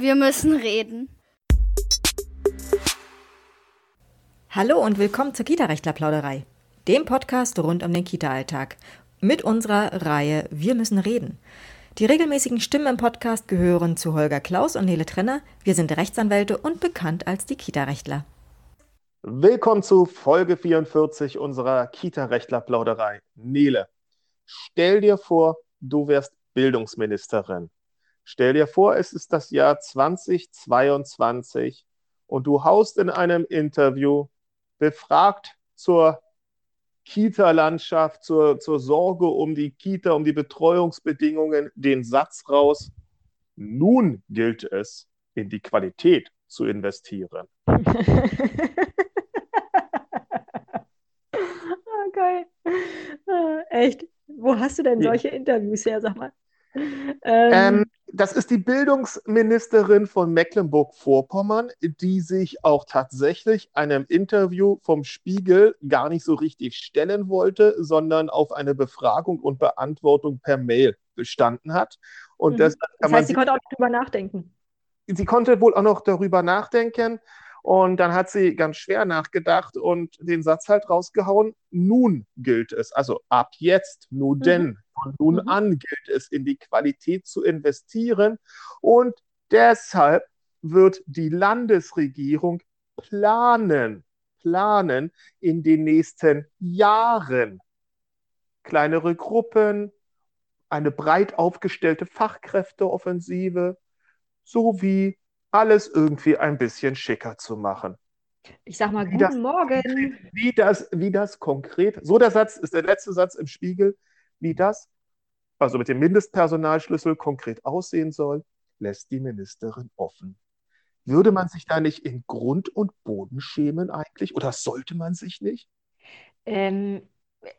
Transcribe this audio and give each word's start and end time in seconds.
Wir 0.00 0.14
müssen 0.14 0.56
reden. 0.56 1.10
Hallo 4.48 4.82
und 4.82 4.98
willkommen 4.98 5.34
zur 5.34 5.44
Kita-Rechtler-Plauderei, 5.44 6.46
dem 6.88 7.04
Podcast 7.04 7.58
rund 7.58 7.82
um 7.82 7.92
den 7.92 8.04
Kita-Alltag. 8.04 8.78
Mit 9.20 9.44
unserer 9.44 10.06
Reihe 10.06 10.48
Wir 10.50 10.74
müssen 10.74 10.98
reden. 10.98 11.38
Die 11.98 12.06
regelmäßigen 12.06 12.60
Stimmen 12.60 12.86
im 12.86 12.96
Podcast 12.96 13.46
gehören 13.46 13.98
zu 13.98 14.14
Holger 14.14 14.40
Klaus 14.40 14.74
und 14.74 14.86
Nele 14.86 15.04
Trenner. 15.04 15.42
Wir 15.64 15.74
sind 15.74 15.94
Rechtsanwälte 15.94 16.56
und 16.56 16.80
bekannt 16.80 17.26
als 17.26 17.44
die 17.44 17.56
Kita-Rechtler. 17.56 18.24
Willkommen 19.20 19.82
zu 19.82 20.06
Folge 20.06 20.56
44 20.56 21.36
unserer 21.36 21.86
Kita-Rechtler-Plauderei. 21.88 23.20
Nele, 23.34 23.86
stell 24.46 25.02
dir 25.02 25.18
vor, 25.18 25.58
du 25.80 26.08
wärst 26.08 26.32
Bildungsministerin. 26.54 27.68
Stell 28.24 28.52
dir 28.52 28.66
vor, 28.66 28.96
es 28.96 29.12
ist 29.12 29.32
das 29.32 29.50
Jahr 29.50 29.78
2022 29.80 31.86
und 32.26 32.46
du 32.46 32.64
haust 32.64 32.98
in 32.98 33.08
einem 33.10 33.46
Interview 33.48 34.26
befragt 34.78 35.56
zur 35.74 36.20
Kita-Landschaft, 37.04 38.22
zur, 38.22 38.60
zur 38.60 38.78
Sorge 38.78 39.26
um 39.26 39.54
die 39.54 39.72
Kita, 39.72 40.12
um 40.12 40.24
die 40.24 40.32
Betreuungsbedingungen 40.32 41.70
den 41.74 42.04
Satz 42.04 42.44
raus, 42.48 42.92
nun 43.56 44.22
gilt 44.28 44.64
es, 44.64 45.08
in 45.34 45.48
die 45.48 45.60
Qualität 45.60 46.30
zu 46.46 46.66
investieren. 46.66 47.48
oh, 47.66 47.76
geil. 52.12 52.46
Ah, 53.26 53.62
echt? 53.70 54.06
Wo 54.26 54.58
hast 54.58 54.78
du 54.78 54.82
denn 54.82 55.02
solche 55.02 55.28
Interviews 55.28 55.84
her, 55.84 56.00
sag 56.00 56.16
mal? 56.16 56.32
Ähm, 56.74 57.14
ähm, 57.22 57.84
das 58.12 58.32
ist 58.32 58.50
die 58.50 58.58
Bildungsministerin 58.58 60.06
von 60.06 60.32
Mecklenburg-Vorpommern, 60.32 61.70
die 61.80 62.20
sich 62.20 62.64
auch 62.64 62.84
tatsächlich 62.84 63.70
einem 63.72 64.04
Interview 64.08 64.78
vom 64.82 65.04
Spiegel 65.04 65.76
gar 65.86 66.08
nicht 66.08 66.24
so 66.24 66.34
richtig 66.34 66.76
stellen 66.76 67.28
wollte, 67.28 67.76
sondern 67.78 68.28
auf 68.28 68.52
eine 68.52 68.74
Befragung 68.74 69.38
und 69.38 69.58
Beantwortung 69.58 70.40
per 70.40 70.56
Mail 70.56 70.96
bestanden 71.14 71.72
hat. 71.72 71.98
Und 72.36 72.54
mhm. 72.54 72.58
das, 72.58 72.76
das 72.98 73.12
heißt, 73.12 73.28
sie 73.28 73.34
konnte 73.34 73.52
auch 73.52 73.58
darüber 73.70 73.88
nachdenken. 73.88 74.54
Sie 75.06 75.24
konnte 75.24 75.60
wohl 75.60 75.74
auch 75.74 75.82
noch 75.82 76.00
darüber 76.02 76.42
nachdenken. 76.42 77.20
Und 77.62 77.98
dann 77.98 78.12
hat 78.12 78.30
sie 78.30 78.56
ganz 78.56 78.76
schwer 78.76 79.04
nachgedacht 79.04 79.76
und 79.76 80.16
den 80.20 80.42
Satz 80.42 80.68
halt 80.68 80.88
rausgehauen, 80.88 81.54
nun 81.70 82.26
gilt 82.36 82.72
es, 82.72 82.92
also 82.92 83.20
ab 83.28 83.50
jetzt, 83.58 84.06
nun 84.10 84.38
mhm. 84.38 84.42
denn, 84.42 84.78
von 84.94 85.14
nun 85.18 85.34
mhm. 85.36 85.48
an 85.48 85.70
gilt 85.78 86.08
es, 86.08 86.28
in 86.28 86.44
die 86.44 86.56
Qualität 86.56 87.26
zu 87.26 87.44
investieren. 87.44 88.38
Und 88.80 89.14
deshalb 89.50 90.24
wird 90.62 91.02
die 91.06 91.28
Landesregierung 91.28 92.62
planen, 92.96 94.04
planen 94.40 95.12
in 95.40 95.62
den 95.62 95.84
nächsten 95.84 96.46
Jahren. 96.58 97.60
Kleinere 98.62 99.14
Gruppen, 99.14 99.92
eine 100.68 100.90
breit 100.90 101.38
aufgestellte 101.38 102.06
Fachkräfteoffensive 102.06 103.76
sowie 104.44 105.18
alles 105.50 105.88
irgendwie 105.88 106.36
ein 106.36 106.58
bisschen 106.58 106.94
schicker 106.94 107.36
zu 107.38 107.56
machen. 107.56 107.96
Ich 108.64 108.78
sag 108.78 108.92
mal, 108.92 109.06
wie 109.06 109.12
guten 109.12 109.20
das, 109.20 109.36
Morgen. 109.36 110.18
Wie 110.32 110.52
das, 110.52 110.88
wie 110.92 111.10
das 111.10 111.38
konkret, 111.38 111.98
so 112.02 112.18
der 112.18 112.30
Satz 112.30 112.56
ist 112.56 112.72
der 112.72 112.82
letzte 112.82 113.12
Satz 113.12 113.34
im 113.34 113.46
Spiegel, 113.46 113.96
wie 114.38 114.54
das, 114.54 114.88
also 115.58 115.76
mit 115.78 115.88
dem 115.88 115.98
Mindestpersonalschlüssel 115.98 117.16
konkret 117.16 117.64
aussehen 117.64 118.12
soll, 118.12 118.44
lässt 118.78 119.10
die 119.10 119.20
Ministerin 119.20 119.90
offen. 119.96 120.38
Würde 121.04 121.32
man 121.32 121.48
sich 121.48 121.66
da 121.66 121.80
nicht 121.80 122.00
in 122.00 122.24
Grund 122.26 122.68
und 122.68 122.92
Boden 123.04 123.40
schämen 123.40 123.90
eigentlich? 123.90 124.34
Oder 124.34 124.52
sollte 124.52 124.94
man 124.96 125.14
sich 125.14 125.40
nicht? 125.40 125.68
Ähm, 126.46 127.02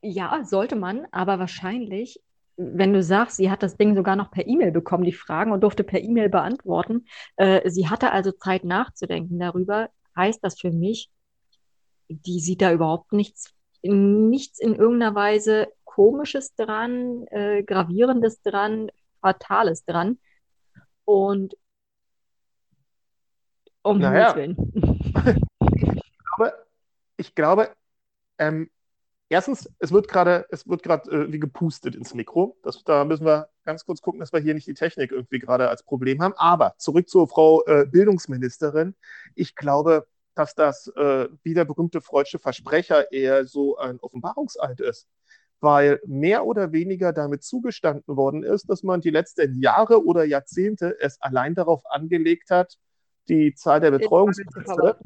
ja, 0.02 0.44
sollte 0.44 0.76
man, 0.76 1.08
aber 1.12 1.40
wahrscheinlich 1.40 2.24
wenn 2.62 2.94
du 2.94 3.02
sagst, 3.02 3.38
sie 3.38 3.50
hat 3.50 3.64
das 3.64 3.78
Ding 3.78 3.96
sogar 3.96 4.16
noch 4.16 4.32
per 4.32 4.48
E-Mail 4.48 4.72
bekommen, 4.72 5.04
die 5.04 5.14
Fragen, 5.14 5.52
und 5.52 5.62
durfte 5.62 5.84
per 5.84 6.02
E-Mail 6.02 6.30
beantworten, 6.30 7.06
äh, 7.38 7.70
sie 7.70 7.90
hatte 7.90 8.12
also 8.12 8.32
Zeit 8.32 8.64
nachzudenken 8.64 9.40
darüber, 9.40 9.90
heißt 10.16 10.44
das 10.44 10.60
für 10.60 10.72
mich, 10.72 11.10
die 12.08 12.40
sieht 12.40 12.62
da 12.62 12.72
überhaupt 12.72 13.14
nichts, 13.14 13.54
nichts 13.82 14.60
in 14.60 14.76
irgendeiner 14.76 15.16
Weise 15.16 15.68
Komisches 15.86 16.56
dran, 16.56 17.26
äh, 17.28 17.64
Gravierendes 17.64 18.42
dran, 18.42 18.92
Fatales 19.20 19.84
dran. 19.84 20.20
Und 21.04 21.58
um 23.82 24.00
naja. 24.00 24.36
Willen. 24.36 24.56
ich 25.76 26.14
glaube, 26.24 26.54
ich 27.18 27.36
glaube 27.36 27.76
ähm, 28.38 28.70
Erstens, 29.32 29.70
es 29.80 29.94
wird 29.94 30.10
gerade, 30.10 30.46
es 30.50 30.68
wird 30.68 30.84
gerade 30.84 31.10
äh, 31.10 31.32
wie 31.32 31.40
gepustet 31.40 31.96
ins 31.96 32.14
Mikro. 32.14 32.58
Das, 32.64 32.84
da 32.84 33.06
müssen 33.06 33.26
wir 33.26 33.48
ganz 33.64 33.86
kurz 33.86 34.02
gucken, 34.02 34.20
dass 34.20 34.34
wir 34.34 34.42
hier 34.42 34.54
nicht 34.54 34.68
die 34.68 34.74
Technik 34.74 35.14
irgendwie 35.14 35.40
gerade 35.40 35.70
als 35.70 35.84
Problem 35.84 36.22
haben. 36.22 36.34
Aber 36.36 36.76
zurück 36.78 37.08
zur 37.08 37.30
Frau 37.30 37.64
äh, 37.66 37.86
Bildungsministerin. 37.86 38.94
Ich 39.34 39.56
glaube, 39.56 40.06
dass 40.36 40.54
das 40.54 40.88
äh, 40.98 41.30
wie 41.44 41.54
der 41.54 41.64
berühmte 41.64 42.02
freudsche 42.02 42.40
Versprecher 42.40 43.10
eher 43.14 43.46
so 43.46 43.78
ein 43.78 44.02
Offenbarungseid 44.02 44.82
ist. 44.82 45.08
Weil 45.62 46.02
mehr 46.06 46.46
oder 46.46 46.74
weniger 46.74 47.14
damit 47.14 47.42
zugestanden 47.42 48.18
worden 48.18 48.44
ist, 48.44 48.70
dass 48.70 48.84
man 48.84 49.00
die 49.00 49.12
letzten 49.12 49.62
Jahre 49.62 50.06
oder 50.06 50.26
Jahrzehnte 50.26 50.98
es 51.00 51.22
allein 51.22 51.56
darauf 51.56 51.84
angelegt 51.90 52.50
hat, 52.50 52.78
die 53.30 53.54
Zahl 53.54 53.80
der 53.80 53.92
Betreuungsplätze 53.92 54.98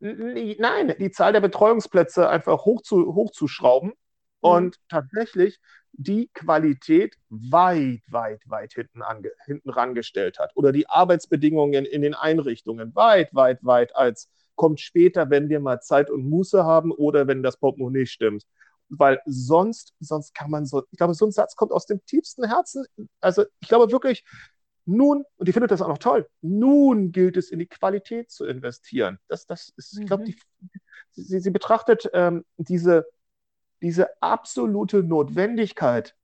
nein, 0.00 0.94
die 0.98 1.10
Zahl 1.10 1.32
der 1.32 1.40
Betreuungsplätze 1.40 2.28
einfach 2.28 2.64
hoch 2.64 2.82
zu, 2.82 3.14
hochzuschrauben 3.14 3.90
mhm. 3.90 3.94
und 4.40 4.76
tatsächlich 4.88 5.60
die 5.98 6.28
Qualität 6.34 7.16
weit, 7.30 8.02
weit, 8.08 8.42
weit 8.46 8.74
hinten, 8.74 9.02
ange, 9.02 9.30
hinten 9.46 9.70
rangestellt 9.70 10.38
hat 10.38 10.52
oder 10.54 10.72
die 10.72 10.88
Arbeitsbedingungen 10.88 11.86
in 11.86 12.02
den 12.02 12.14
Einrichtungen 12.14 12.94
weit, 12.94 13.34
weit, 13.34 13.64
weit 13.64 13.96
als 13.96 14.28
kommt 14.56 14.80
später, 14.80 15.30
wenn 15.30 15.48
wir 15.48 15.60
mal 15.60 15.80
Zeit 15.80 16.10
und 16.10 16.28
Muße 16.28 16.64
haben 16.64 16.90
oder 16.90 17.26
wenn 17.26 17.42
das 17.42 17.58
Portemonnaie 17.58 18.06
stimmt. 18.06 18.44
Weil 18.88 19.20
sonst, 19.26 19.94
sonst 20.00 20.34
kann 20.34 20.50
man 20.50 20.64
so, 20.64 20.84
ich 20.90 20.98
glaube, 20.98 21.14
so 21.14 21.26
ein 21.26 21.32
Satz 21.32 21.56
kommt 21.56 21.72
aus 21.72 21.86
dem 21.86 22.04
tiefsten 22.06 22.46
Herzen. 22.48 22.86
Also 23.20 23.44
ich 23.60 23.68
glaube 23.68 23.90
wirklich, 23.90 24.24
nun, 24.86 25.24
und 25.36 25.48
ich 25.48 25.52
finde 25.52 25.66
das 25.66 25.82
auch 25.82 25.88
noch 25.88 25.98
toll, 25.98 26.28
nun 26.40 27.10
gilt 27.12 27.36
es 27.36 27.50
in 27.50 27.58
die 27.58 27.66
Qualität 27.66 28.30
zu 28.30 28.44
investieren. 28.46 29.18
Das, 29.28 29.46
das 29.46 29.72
ist, 29.76 29.94
mhm. 29.94 30.02
ich 30.02 30.06
glaube, 30.06 30.24
sie, 31.10 31.40
sie 31.40 31.50
betrachtet 31.50 32.08
ähm, 32.12 32.44
diese, 32.56 33.06
diese 33.82 34.22
absolute 34.22 35.02
Notwendigkeit 35.02 36.14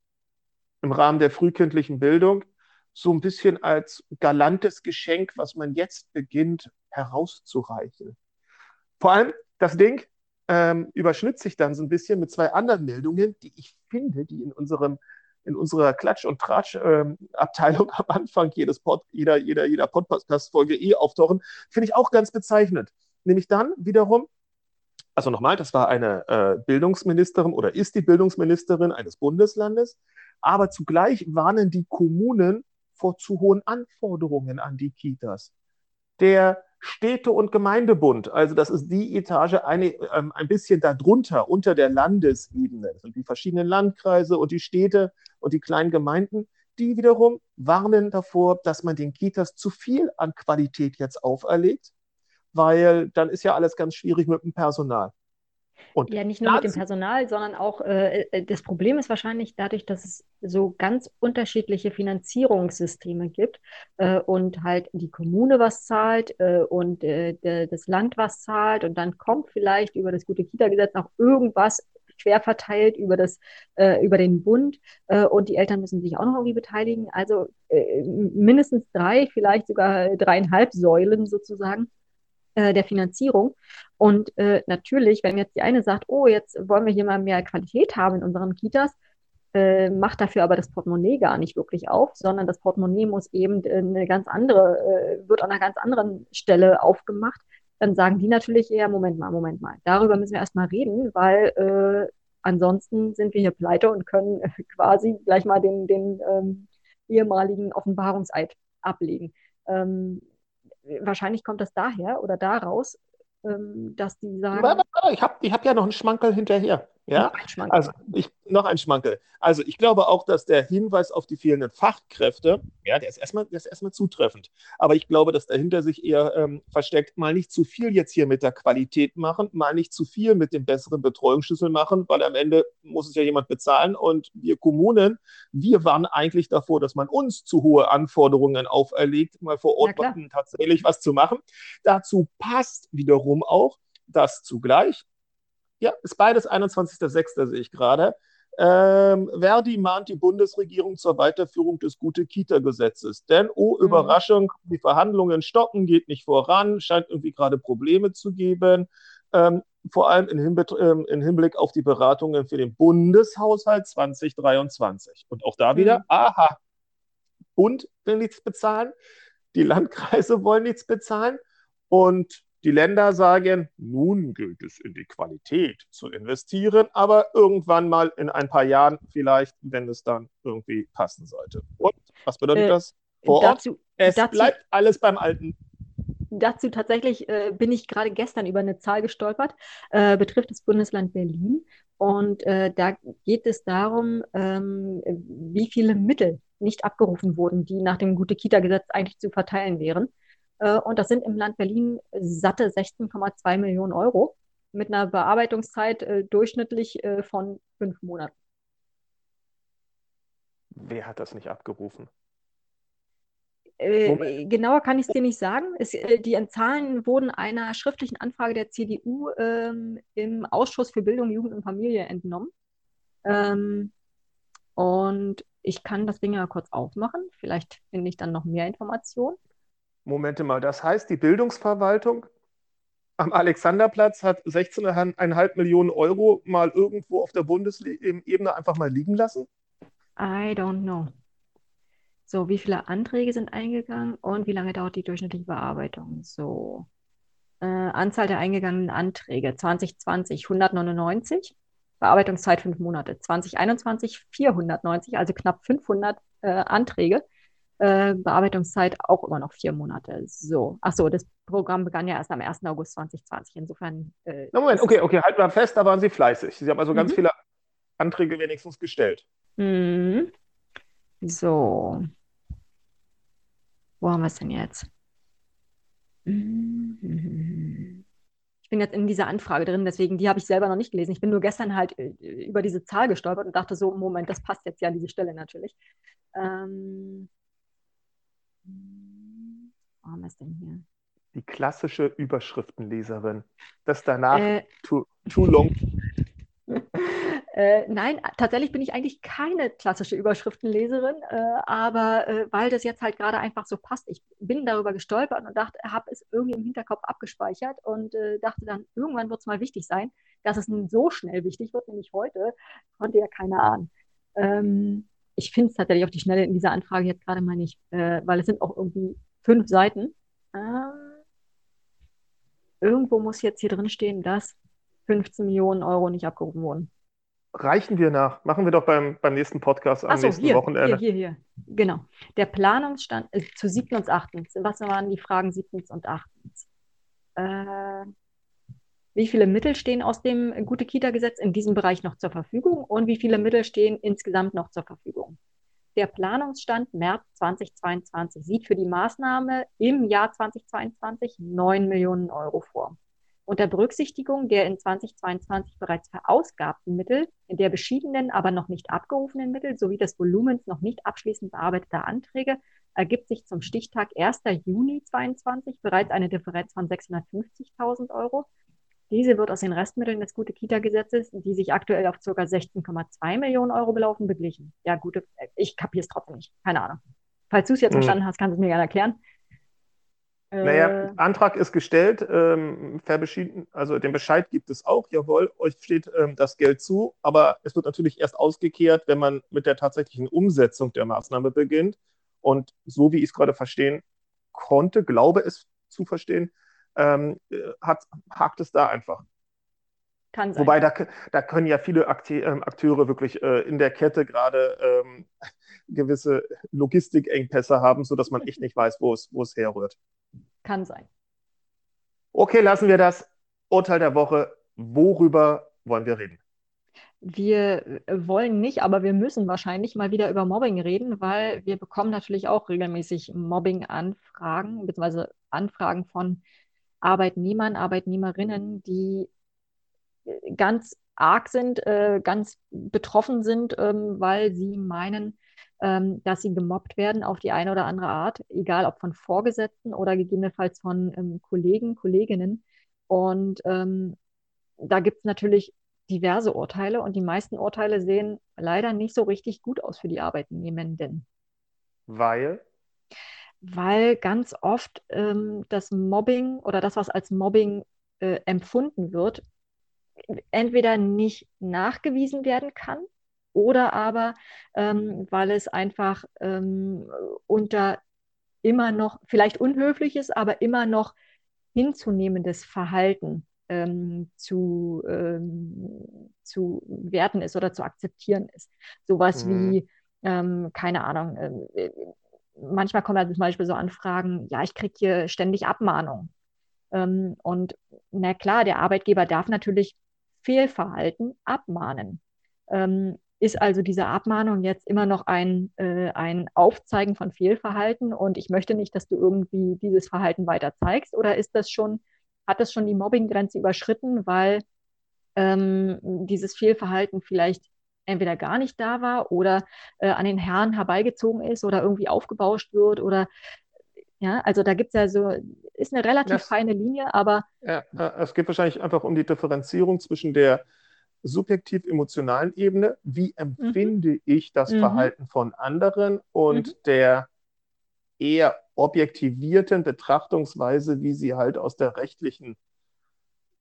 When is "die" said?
13.42-13.52, 14.24-14.42, 27.94-28.02, 31.70-31.84, 34.76-34.90, 38.88-39.16, 43.14-43.22, 44.50-44.58, 45.52-45.60, 46.78-46.96, 64.92-65.10, 75.48-75.56, 85.56-85.62, 98.20-98.28, 114.16-114.38, 121.26-121.36, 150.08-150.14, 154.62-154.78, 161.72-161.82, 169.56-169.64, 172.64-172.70, 174.94-175.04, 197.64-197.82, 215.90-216.46, 231.10-231.16, 244.96-245.02, 280.18-280.28, 291.34-291.42, 316.10-316.20, 335.10-335.18, 348.74-348.86, 371.32-371.52, 428.84-429.28, 437.38-437.52, 447.14-447.20, 450.08-450.20, 502.86-502.94, 519.16-519.26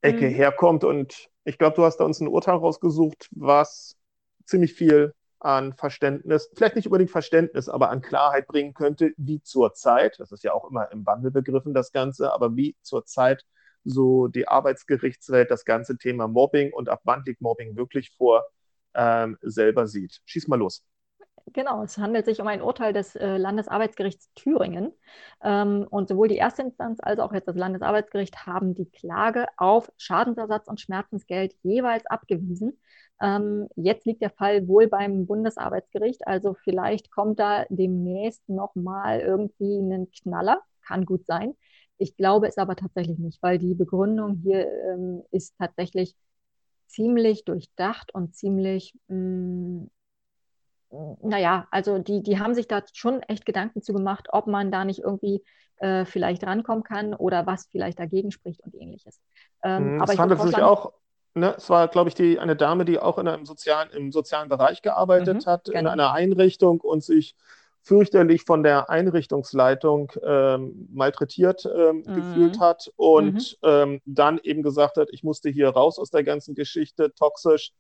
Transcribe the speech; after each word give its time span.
Ecke 0.01 0.27
mhm. 0.27 0.33
herkommt. 0.33 0.83
Und 0.83 1.29
ich 1.43 1.57
glaube, 1.57 1.75
du 1.75 1.83
hast 1.83 1.97
da 1.97 2.05
uns 2.05 2.19
ein 2.19 2.27
Urteil 2.27 2.55
rausgesucht, 2.55 3.29
was 3.31 3.97
ziemlich 4.45 4.73
viel 4.73 5.13
an 5.39 5.73
Verständnis, 5.73 6.51
vielleicht 6.55 6.75
nicht 6.75 6.87
unbedingt 6.87 7.09
Verständnis, 7.11 7.67
aber 7.67 7.89
an 7.89 8.01
Klarheit 8.01 8.47
bringen 8.47 8.73
könnte, 8.73 9.11
wie 9.17 9.41
zur 9.41 9.73
Zeit, 9.73 10.19
das 10.19 10.31
ist 10.31 10.43
ja 10.43 10.53
auch 10.53 10.69
immer 10.69 10.91
im 10.91 11.05
Wandel 11.05 11.31
begriffen, 11.31 11.73
das 11.73 11.91
Ganze, 11.91 12.31
aber 12.31 12.55
wie 12.55 12.75
zur 12.81 13.05
Zeit 13.05 13.43
so 13.83 14.27
die 14.27 14.47
Arbeitsgerichtswelt 14.47 15.49
das 15.49 15.65
ganze 15.65 15.97
Thema 15.97 16.27
Mobbing 16.27 16.71
und 16.73 16.89
ab 16.89 17.01
wann 17.05 17.23
liegt 17.25 17.41
Mobbing 17.41 17.75
wirklich 17.75 18.11
vor, 18.11 18.45
ähm, 18.93 19.37
selber 19.41 19.87
sieht. 19.87 20.21
Schieß 20.25 20.47
mal 20.47 20.59
los. 20.59 20.83
Genau, 21.53 21.83
es 21.83 21.97
handelt 21.97 22.25
sich 22.25 22.39
um 22.39 22.47
ein 22.47 22.61
Urteil 22.61 22.93
des 22.93 23.15
äh, 23.15 23.37
Landesarbeitsgerichts 23.37 24.31
Thüringen. 24.35 24.93
Ähm, 25.43 25.87
und 25.89 26.07
sowohl 26.07 26.27
die 26.27 26.35
erste 26.37 26.61
Instanz 26.61 26.99
als 27.01 27.19
auch 27.19 27.33
jetzt 27.33 27.47
das 27.47 27.55
Landesarbeitsgericht 27.55 28.45
haben 28.45 28.73
die 28.75 28.89
Klage 28.89 29.47
auf 29.57 29.91
Schadensersatz 29.97 30.67
und 30.67 30.79
Schmerzensgeld 30.79 31.55
jeweils 31.63 32.05
abgewiesen. 32.05 32.79
Ähm, 33.21 33.67
jetzt 33.75 34.05
liegt 34.05 34.21
der 34.21 34.31
Fall 34.31 34.67
wohl 34.67 34.87
beim 34.87 35.27
Bundesarbeitsgericht, 35.27 36.25
also 36.27 36.55
vielleicht 36.55 37.11
kommt 37.11 37.39
da 37.39 37.65
demnächst 37.69 38.47
nochmal 38.49 39.19
irgendwie 39.19 39.77
ein 39.79 40.09
Knaller, 40.11 40.61
kann 40.85 41.05
gut 41.05 41.25
sein. 41.27 41.55
Ich 41.97 42.17
glaube 42.17 42.47
es 42.47 42.57
aber 42.57 42.75
tatsächlich 42.75 43.19
nicht, 43.19 43.41
weil 43.43 43.59
die 43.59 43.75
Begründung 43.75 44.37
hier 44.43 44.67
ähm, 44.91 45.23
ist 45.31 45.55
tatsächlich 45.59 46.15
ziemlich 46.87 47.45
durchdacht 47.45 48.13
und 48.13 48.35
ziemlich, 48.35 48.93
mh, 49.07 49.15
mm, 49.17 49.91
naja, 51.21 51.67
also 51.71 51.99
die, 51.99 52.21
die 52.21 52.39
haben 52.39 52.53
sich 52.53 52.67
da 52.67 52.81
schon 52.93 53.21
echt 53.23 53.45
Gedanken 53.45 53.81
zu 53.81 53.93
gemacht, 53.93 54.27
ob 54.31 54.47
man 54.47 54.71
da 54.71 54.85
nicht 54.85 54.99
irgendwie 54.99 55.43
äh, 55.77 56.05
vielleicht 56.05 56.43
rankommen 56.43 56.83
kann 56.83 57.13
oder 57.13 57.45
was 57.45 57.67
vielleicht 57.71 57.99
dagegen 57.99 58.31
spricht 58.31 58.61
und 58.61 58.75
ähnliches. 58.75 59.19
Ähm, 59.63 59.95
mhm, 59.95 60.01
aber 60.01 60.13
es 60.13 60.19
handelt 60.19 60.41
sich 60.41 60.57
auch, 60.57 60.93
ne, 61.33 61.55
es 61.57 61.69
war, 61.69 61.87
glaube 61.87 62.09
ich, 62.09 62.15
die, 62.15 62.39
eine 62.39 62.55
Dame, 62.55 62.85
die 62.85 62.99
auch 62.99 63.17
in 63.17 63.27
einem 63.27 63.45
sozialen, 63.45 63.89
im 63.91 64.11
sozialen 64.11 64.49
Bereich 64.49 64.81
gearbeitet 64.81 65.45
mhm, 65.45 65.49
hat, 65.49 65.65
genau. 65.65 65.79
in 65.79 65.87
einer 65.87 66.13
Einrichtung 66.13 66.81
und 66.81 67.03
sich 67.03 67.35
fürchterlich 67.83 68.43
von 68.43 68.61
der 68.61 68.89
Einrichtungsleitung 68.89 70.11
ähm, 70.23 70.87
malträtiert 70.93 71.65
ähm, 71.65 72.03
mhm. 72.05 72.13
gefühlt 72.13 72.59
hat 72.59 72.91
und 72.95 73.57
mhm. 73.63 73.69
ähm, 73.69 74.01
dann 74.05 74.39
eben 74.43 74.61
gesagt 74.61 74.97
hat, 74.97 75.07
ich 75.11 75.23
musste 75.23 75.49
hier 75.49 75.69
raus 75.69 75.97
aus 75.97 76.11
der 76.11 76.23
ganzen 76.23 76.53
Geschichte, 76.53 77.13
toxisch 77.15 77.71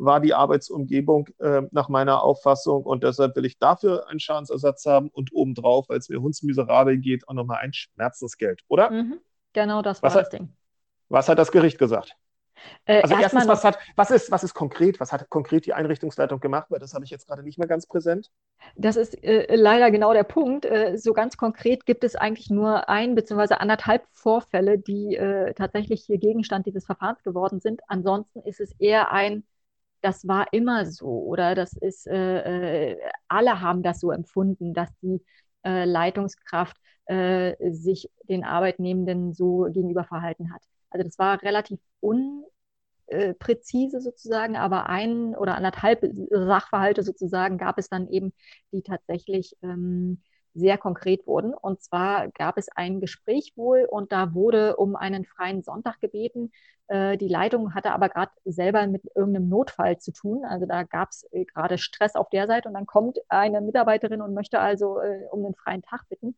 war 0.00 0.20
die 0.20 0.34
Arbeitsumgebung 0.34 1.28
äh, 1.38 1.62
nach 1.70 1.88
meiner 1.88 2.22
Auffassung 2.22 2.84
und 2.84 3.04
deshalb 3.04 3.36
will 3.36 3.44
ich 3.44 3.58
dafür 3.58 4.08
einen 4.08 4.20
Schadensersatz 4.20 4.86
haben 4.86 5.08
und 5.10 5.32
obendrauf, 5.32 5.88
weil 5.88 5.98
es 5.98 6.08
mir 6.08 6.20
hundsmiserabel 6.20 6.98
geht, 6.98 7.28
auch 7.28 7.34
nochmal 7.34 7.58
ein 7.60 7.72
Schmerzensgeld, 7.72 8.62
oder? 8.68 8.90
Mhm. 8.90 9.20
Genau 9.52 9.82
das 9.82 10.02
war 10.02 10.08
was 10.08 10.14
das 10.14 10.24
hat, 10.24 10.32
Ding. 10.32 10.52
Was 11.08 11.28
hat 11.28 11.38
das 11.38 11.52
Gericht 11.52 11.78
gesagt? 11.78 12.16
Äh, 12.84 13.02
also 13.02 13.14
erstens, 13.16 13.48
was, 13.48 13.64
hat, 13.64 13.78
was, 13.96 14.10
ist, 14.10 14.30
was 14.30 14.44
ist 14.44 14.54
konkret, 14.54 15.00
was 15.00 15.12
hat 15.12 15.28
konkret 15.28 15.66
die 15.66 15.72
Einrichtungsleitung 15.72 16.40
gemacht? 16.40 16.66
Weil 16.70 16.78
das 16.78 16.94
habe 16.94 17.04
ich 17.04 17.10
jetzt 17.10 17.26
gerade 17.26 17.42
nicht 17.42 17.58
mehr 17.58 17.68
ganz 17.68 17.86
präsent. 17.86 18.30
Das 18.76 18.96
ist 18.96 19.22
äh, 19.22 19.54
leider 19.54 19.90
genau 19.90 20.12
der 20.12 20.24
Punkt. 20.24 20.64
Äh, 20.64 20.96
so 20.96 21.12
ganz 21.12 21.36
konkret 21.36 21.86
gibt 21.86 22.04
es 22.04 22.16
eigentlich 22.16 22.50
nur 22.50 22.88
ein 22.88 23.14
bzw. 23.14 23.54
anderthalb 23.54 24.04
Vorfälle, 24.12 24.78
die 24.78 25.16
äh, 25.16 25.54
tatsächlich 25.54 26.04
hier 26.04 26.18
Gegenstand 26.18 26.66
dieses 26.66 26.84
Verfahrens 26.84 27.22
geworden 27.22 27.60
sind. 27.60 27.80
Ansonsten 27.88 28.40
ist 28.40 28.60
es 28.60 28.72
eher 28.78 29.10
ein, 29.12 29.44
das 30.02 30.26
war 30.26 30.46
immer 30.52 30.86
so 30.86 31.06
oder 31.08 31.54
das 31.54 31.74
ist, 31.74 32.06
äh, 32.06 32.92
äh, 32.92 32.96
alle 33.28 33.60
haben 33.60 33.82
das 33.82 34.00
so 34.00 34.10
empfunden, 34.10 34.74
dass 34.74 34.88
die 35.02 35.22
Leitungskraft 35.62 36.74
sich 37.70 38.08
den 38.30 38.44
Arbeitnehmenden 38.44 39.34
so 39.34 39.66
gegenüber 39.70 40.04
verhalten 40.04 40.54
hat. 40.54 40.62
Also 40.88 41.04
das 41.04 41.18
war 41.18 41.42
relativ 41.42 41.78
unpräzise 42.00 44.00
sozusagen, 44.00 44.56
aber 44.56 44.88
ein 44.88 45.34
oder 45.34 45.56
anderthalb 45.56 46.04
Sachverhalte 46.30 47.02
sozusagen 47.02 47.58
gab 47.58 47.78
es 47.78 47.88
dann 47.88 48.08
eben, 48.08 48.32
die 48.72 48.82
tatsächlich 48.82 49.56
ähm, 49.62 50.22
sehr 50.54 50.78
konkret 50.78 51.26
wurden. 51.26 51.54
Und 51.54 51.82
zwar 51.82 52.28
gab 52.28 52.58
es 52.58 52.68
ein 52.74 53.00
Gespräch 53.00 53.52
wohl 53.56 53.86
und 53.88 54.12
da 54.12 54.34
wurde 54.34 54.76
um 54.76 54.96
einen 54.96 55.24
freien 55.24 55.62
Sonntag 55.62 56.00
gebeten. 56.00 56.50
Äh, 56.88 57.16
die 57.16 57.28
Leitung 57.28 57.74
hatte 57.74 57.92
aber 57.92 58.08
gerade 58.08 58.32
selber 58.44 58.86
mit 58.88 59.02
irgendeinem 59.14 59.48
Notfall 59.48 59.98
zu 59.98 60.12
tun. 60.12 60.44
Also 60.44 60.66
da 60.66 60.82
gab 60.82 61.10
es 61.10 61.24
äh, 61.30 61.44
gerade 61.44 61.78
Stress 61.78 62.16
auf 62.16 62.28
der 62.30 62.48
Seite 62.48 62.68
und 62.68 62.74
dann 62.74 62.86
kommt 62.86 63.18
eine 63.28 63.60
Mitarbeiterin 63.60 64.20
und 64.20 64.34
möchte 64.34 64.58
also 64.60 65.00
äh, 65.00 65.26
um 65.30 65.44
einen 65.44 65.54
freien 65.54 65.82
Tag 65.82 66.08
bitten. 66.08 66.36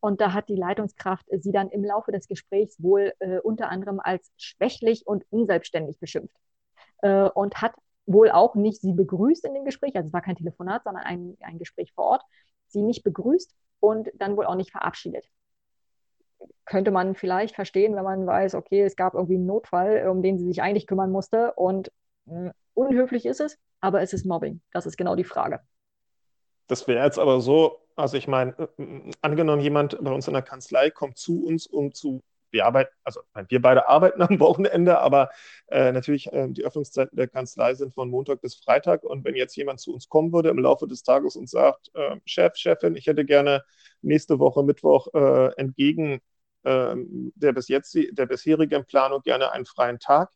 Und 0.00 0.22
da 0.22 0.32
hat 0.32 0.48
die 0.48 0.56
Leitungskraft 0.56 1.26
sie 1.30 1.52
dann 1.52 1.68
im 1.68 1.84
Laufe 1.84 2.10
des 2.12 2.26
Gesprächs 2.26 2.82
wohl 2.82 3.12
unter 3.42 3.68
anderem 3.68 4.00
als 4.00 4.32
schwächlich 4.38 5.06
und 5.06 5.26
unselbstständig 5.28 6.00
beschimpft. 6.00 6.34
Und 7.02 7.60
hat 7.60 7.74
wohl 8.06 8.30
auch 8.30 8.54
nicht 8.54 8.80
sie 8.80 8.94
begrüßt 8.94 9.44
in 9.44 9.52
dem 9.52 9.66
Gespräch, 9.66 9.94
also 9.96 10.06
es 10.06 10.12
war 10.14 10.22
kein 10.22 10.36
Telefonat, 10.36 10.84
sondern 10.84 11.04
ein, 11.04 11.36
ein 11.42 11.58
Gespräch 11.58 11.92
vor 11.92 12.06
Ort, 12.06 12.22
sie 12.72 12.82
nicht 12.82 13.02
begrüßt 13.02 13.54
und 13.80 14.10
dann 14.14 14.36
wohl 14.36 14.46
auch 14.46 14.54
nicht 14.54 14.70
verabschiedet. 14.70 15.26
Könnte 16.64 16.90
man 16.90 17.14
vielleicht 17.14 17.54
verstehen, 17.54 17.96
wenn 17.96 18.04
man 18.04 18.26
weiß, 18.26 18.54
okay, 18.54 18.82
es 18.82 18.96
gab 18.96 19.14
irgendwie 19.14 19.34
einen 19.34 19.46
Notfall, 19.46 20.08
um 20.08 20.22
den 20.22 20.38
sie 20.38 20.46
sich 20.46 20.62
eigentlich 20.62 20.86
kümmern 20.86 21.10
musste 21.10 21.52
und 21.54 21.90
mh, 22.26 22.36
hm, 22.36 22.52
unhöflich 22.74 23.26
ist 23.26 23.40
es, 23.40 23.58
aber 23.80 24.00
es 24.00 24.12
ist 24.12 24.24
Mobbing. 24.24 24.60
Das 24.72 24.86
ist 24.86 24.96
genau 24.96 25.16
die 25.16 25.24
Frage. 25.24 25.60
Das 26.66 26.86
wäre 26.86 27.04
jetzt 27.04 27.18
aber 27.18 27.40
so, 27.40 27.80
also 27.96 28.16
ich 28.16 28.28
meine, 28.28 28.54
äh, 28.78 29.10
angenommen, 29.20 29.60
jemand 29.60 29.98
bei 30.00 30.12
uns 30.12 30.28
in 30.28 30.34
der 30.34 30.42
Kanzlei 30.42 30.90
kommt 30.90 31.18
zu 31.18 31.44
uns, 31.44 31.66
um 31.66 31.92
zu 31.92 32.22
wir 32.50 32.66
arbeiten, 32.66 32.90
also 33.04 33.20
wir 33.48 33.62
beide 33.62 33.88
arbeiten 33.88 34.22
am 34.22 34.40
Wochenende, 34.40 34.98
aber 34.98 35.30
äh, 35.68 35.92
natürlich 35.92 36.32
äh, 36.32 36.48
die 36.48 36.64
Öffnungszeiten 36.64 37.16
der 37.16 37.28
Kanzlei 37.28 37.74
sind 37.74 37.94
von 37.94 38.10
Montag 38.10 38.40
bis 38.40 38.54
Freitag. 38.56 39.04
Und 39.04 39.24
wenn 39.24 39.36
jetzt 39.36 39.56
jemand 39.56 39.80
zu 39.80 39.92
uns 39.92 40.08
kommen 40.08 40.32
würde 40.32 40.48
im 40.50 40.58
Laufe 40.58 40.86
des 40.86 41.02
Tages 41.02 41.36
und 41.36 41.48
sagt, 41.48 41.90
äh, 41.94 42.16
Chef, 42.24 42.56
Chefin, 42.56 42.96
ich 42.96 43.06
hätte 43.06 43.24
gerne 43.24 43.64
nächste 44.02 44.38
Woche 44.38 44.62
Mittwoch 44.62 45.08
äh, 45.14 45.54
entgegen 45.56 46.20
ähm, 46.64 47.32
der 47.36 47.52
bis 47.52 47.68
jetzt 47.68 47.94
der 47.94 48.26
bisherigen 48.26 48.84
Planung 48.84 49.22
gerne 49.22 49.52
einen 49.52 49.66
freien 49.66 49.98
Tag, 49.98 50.30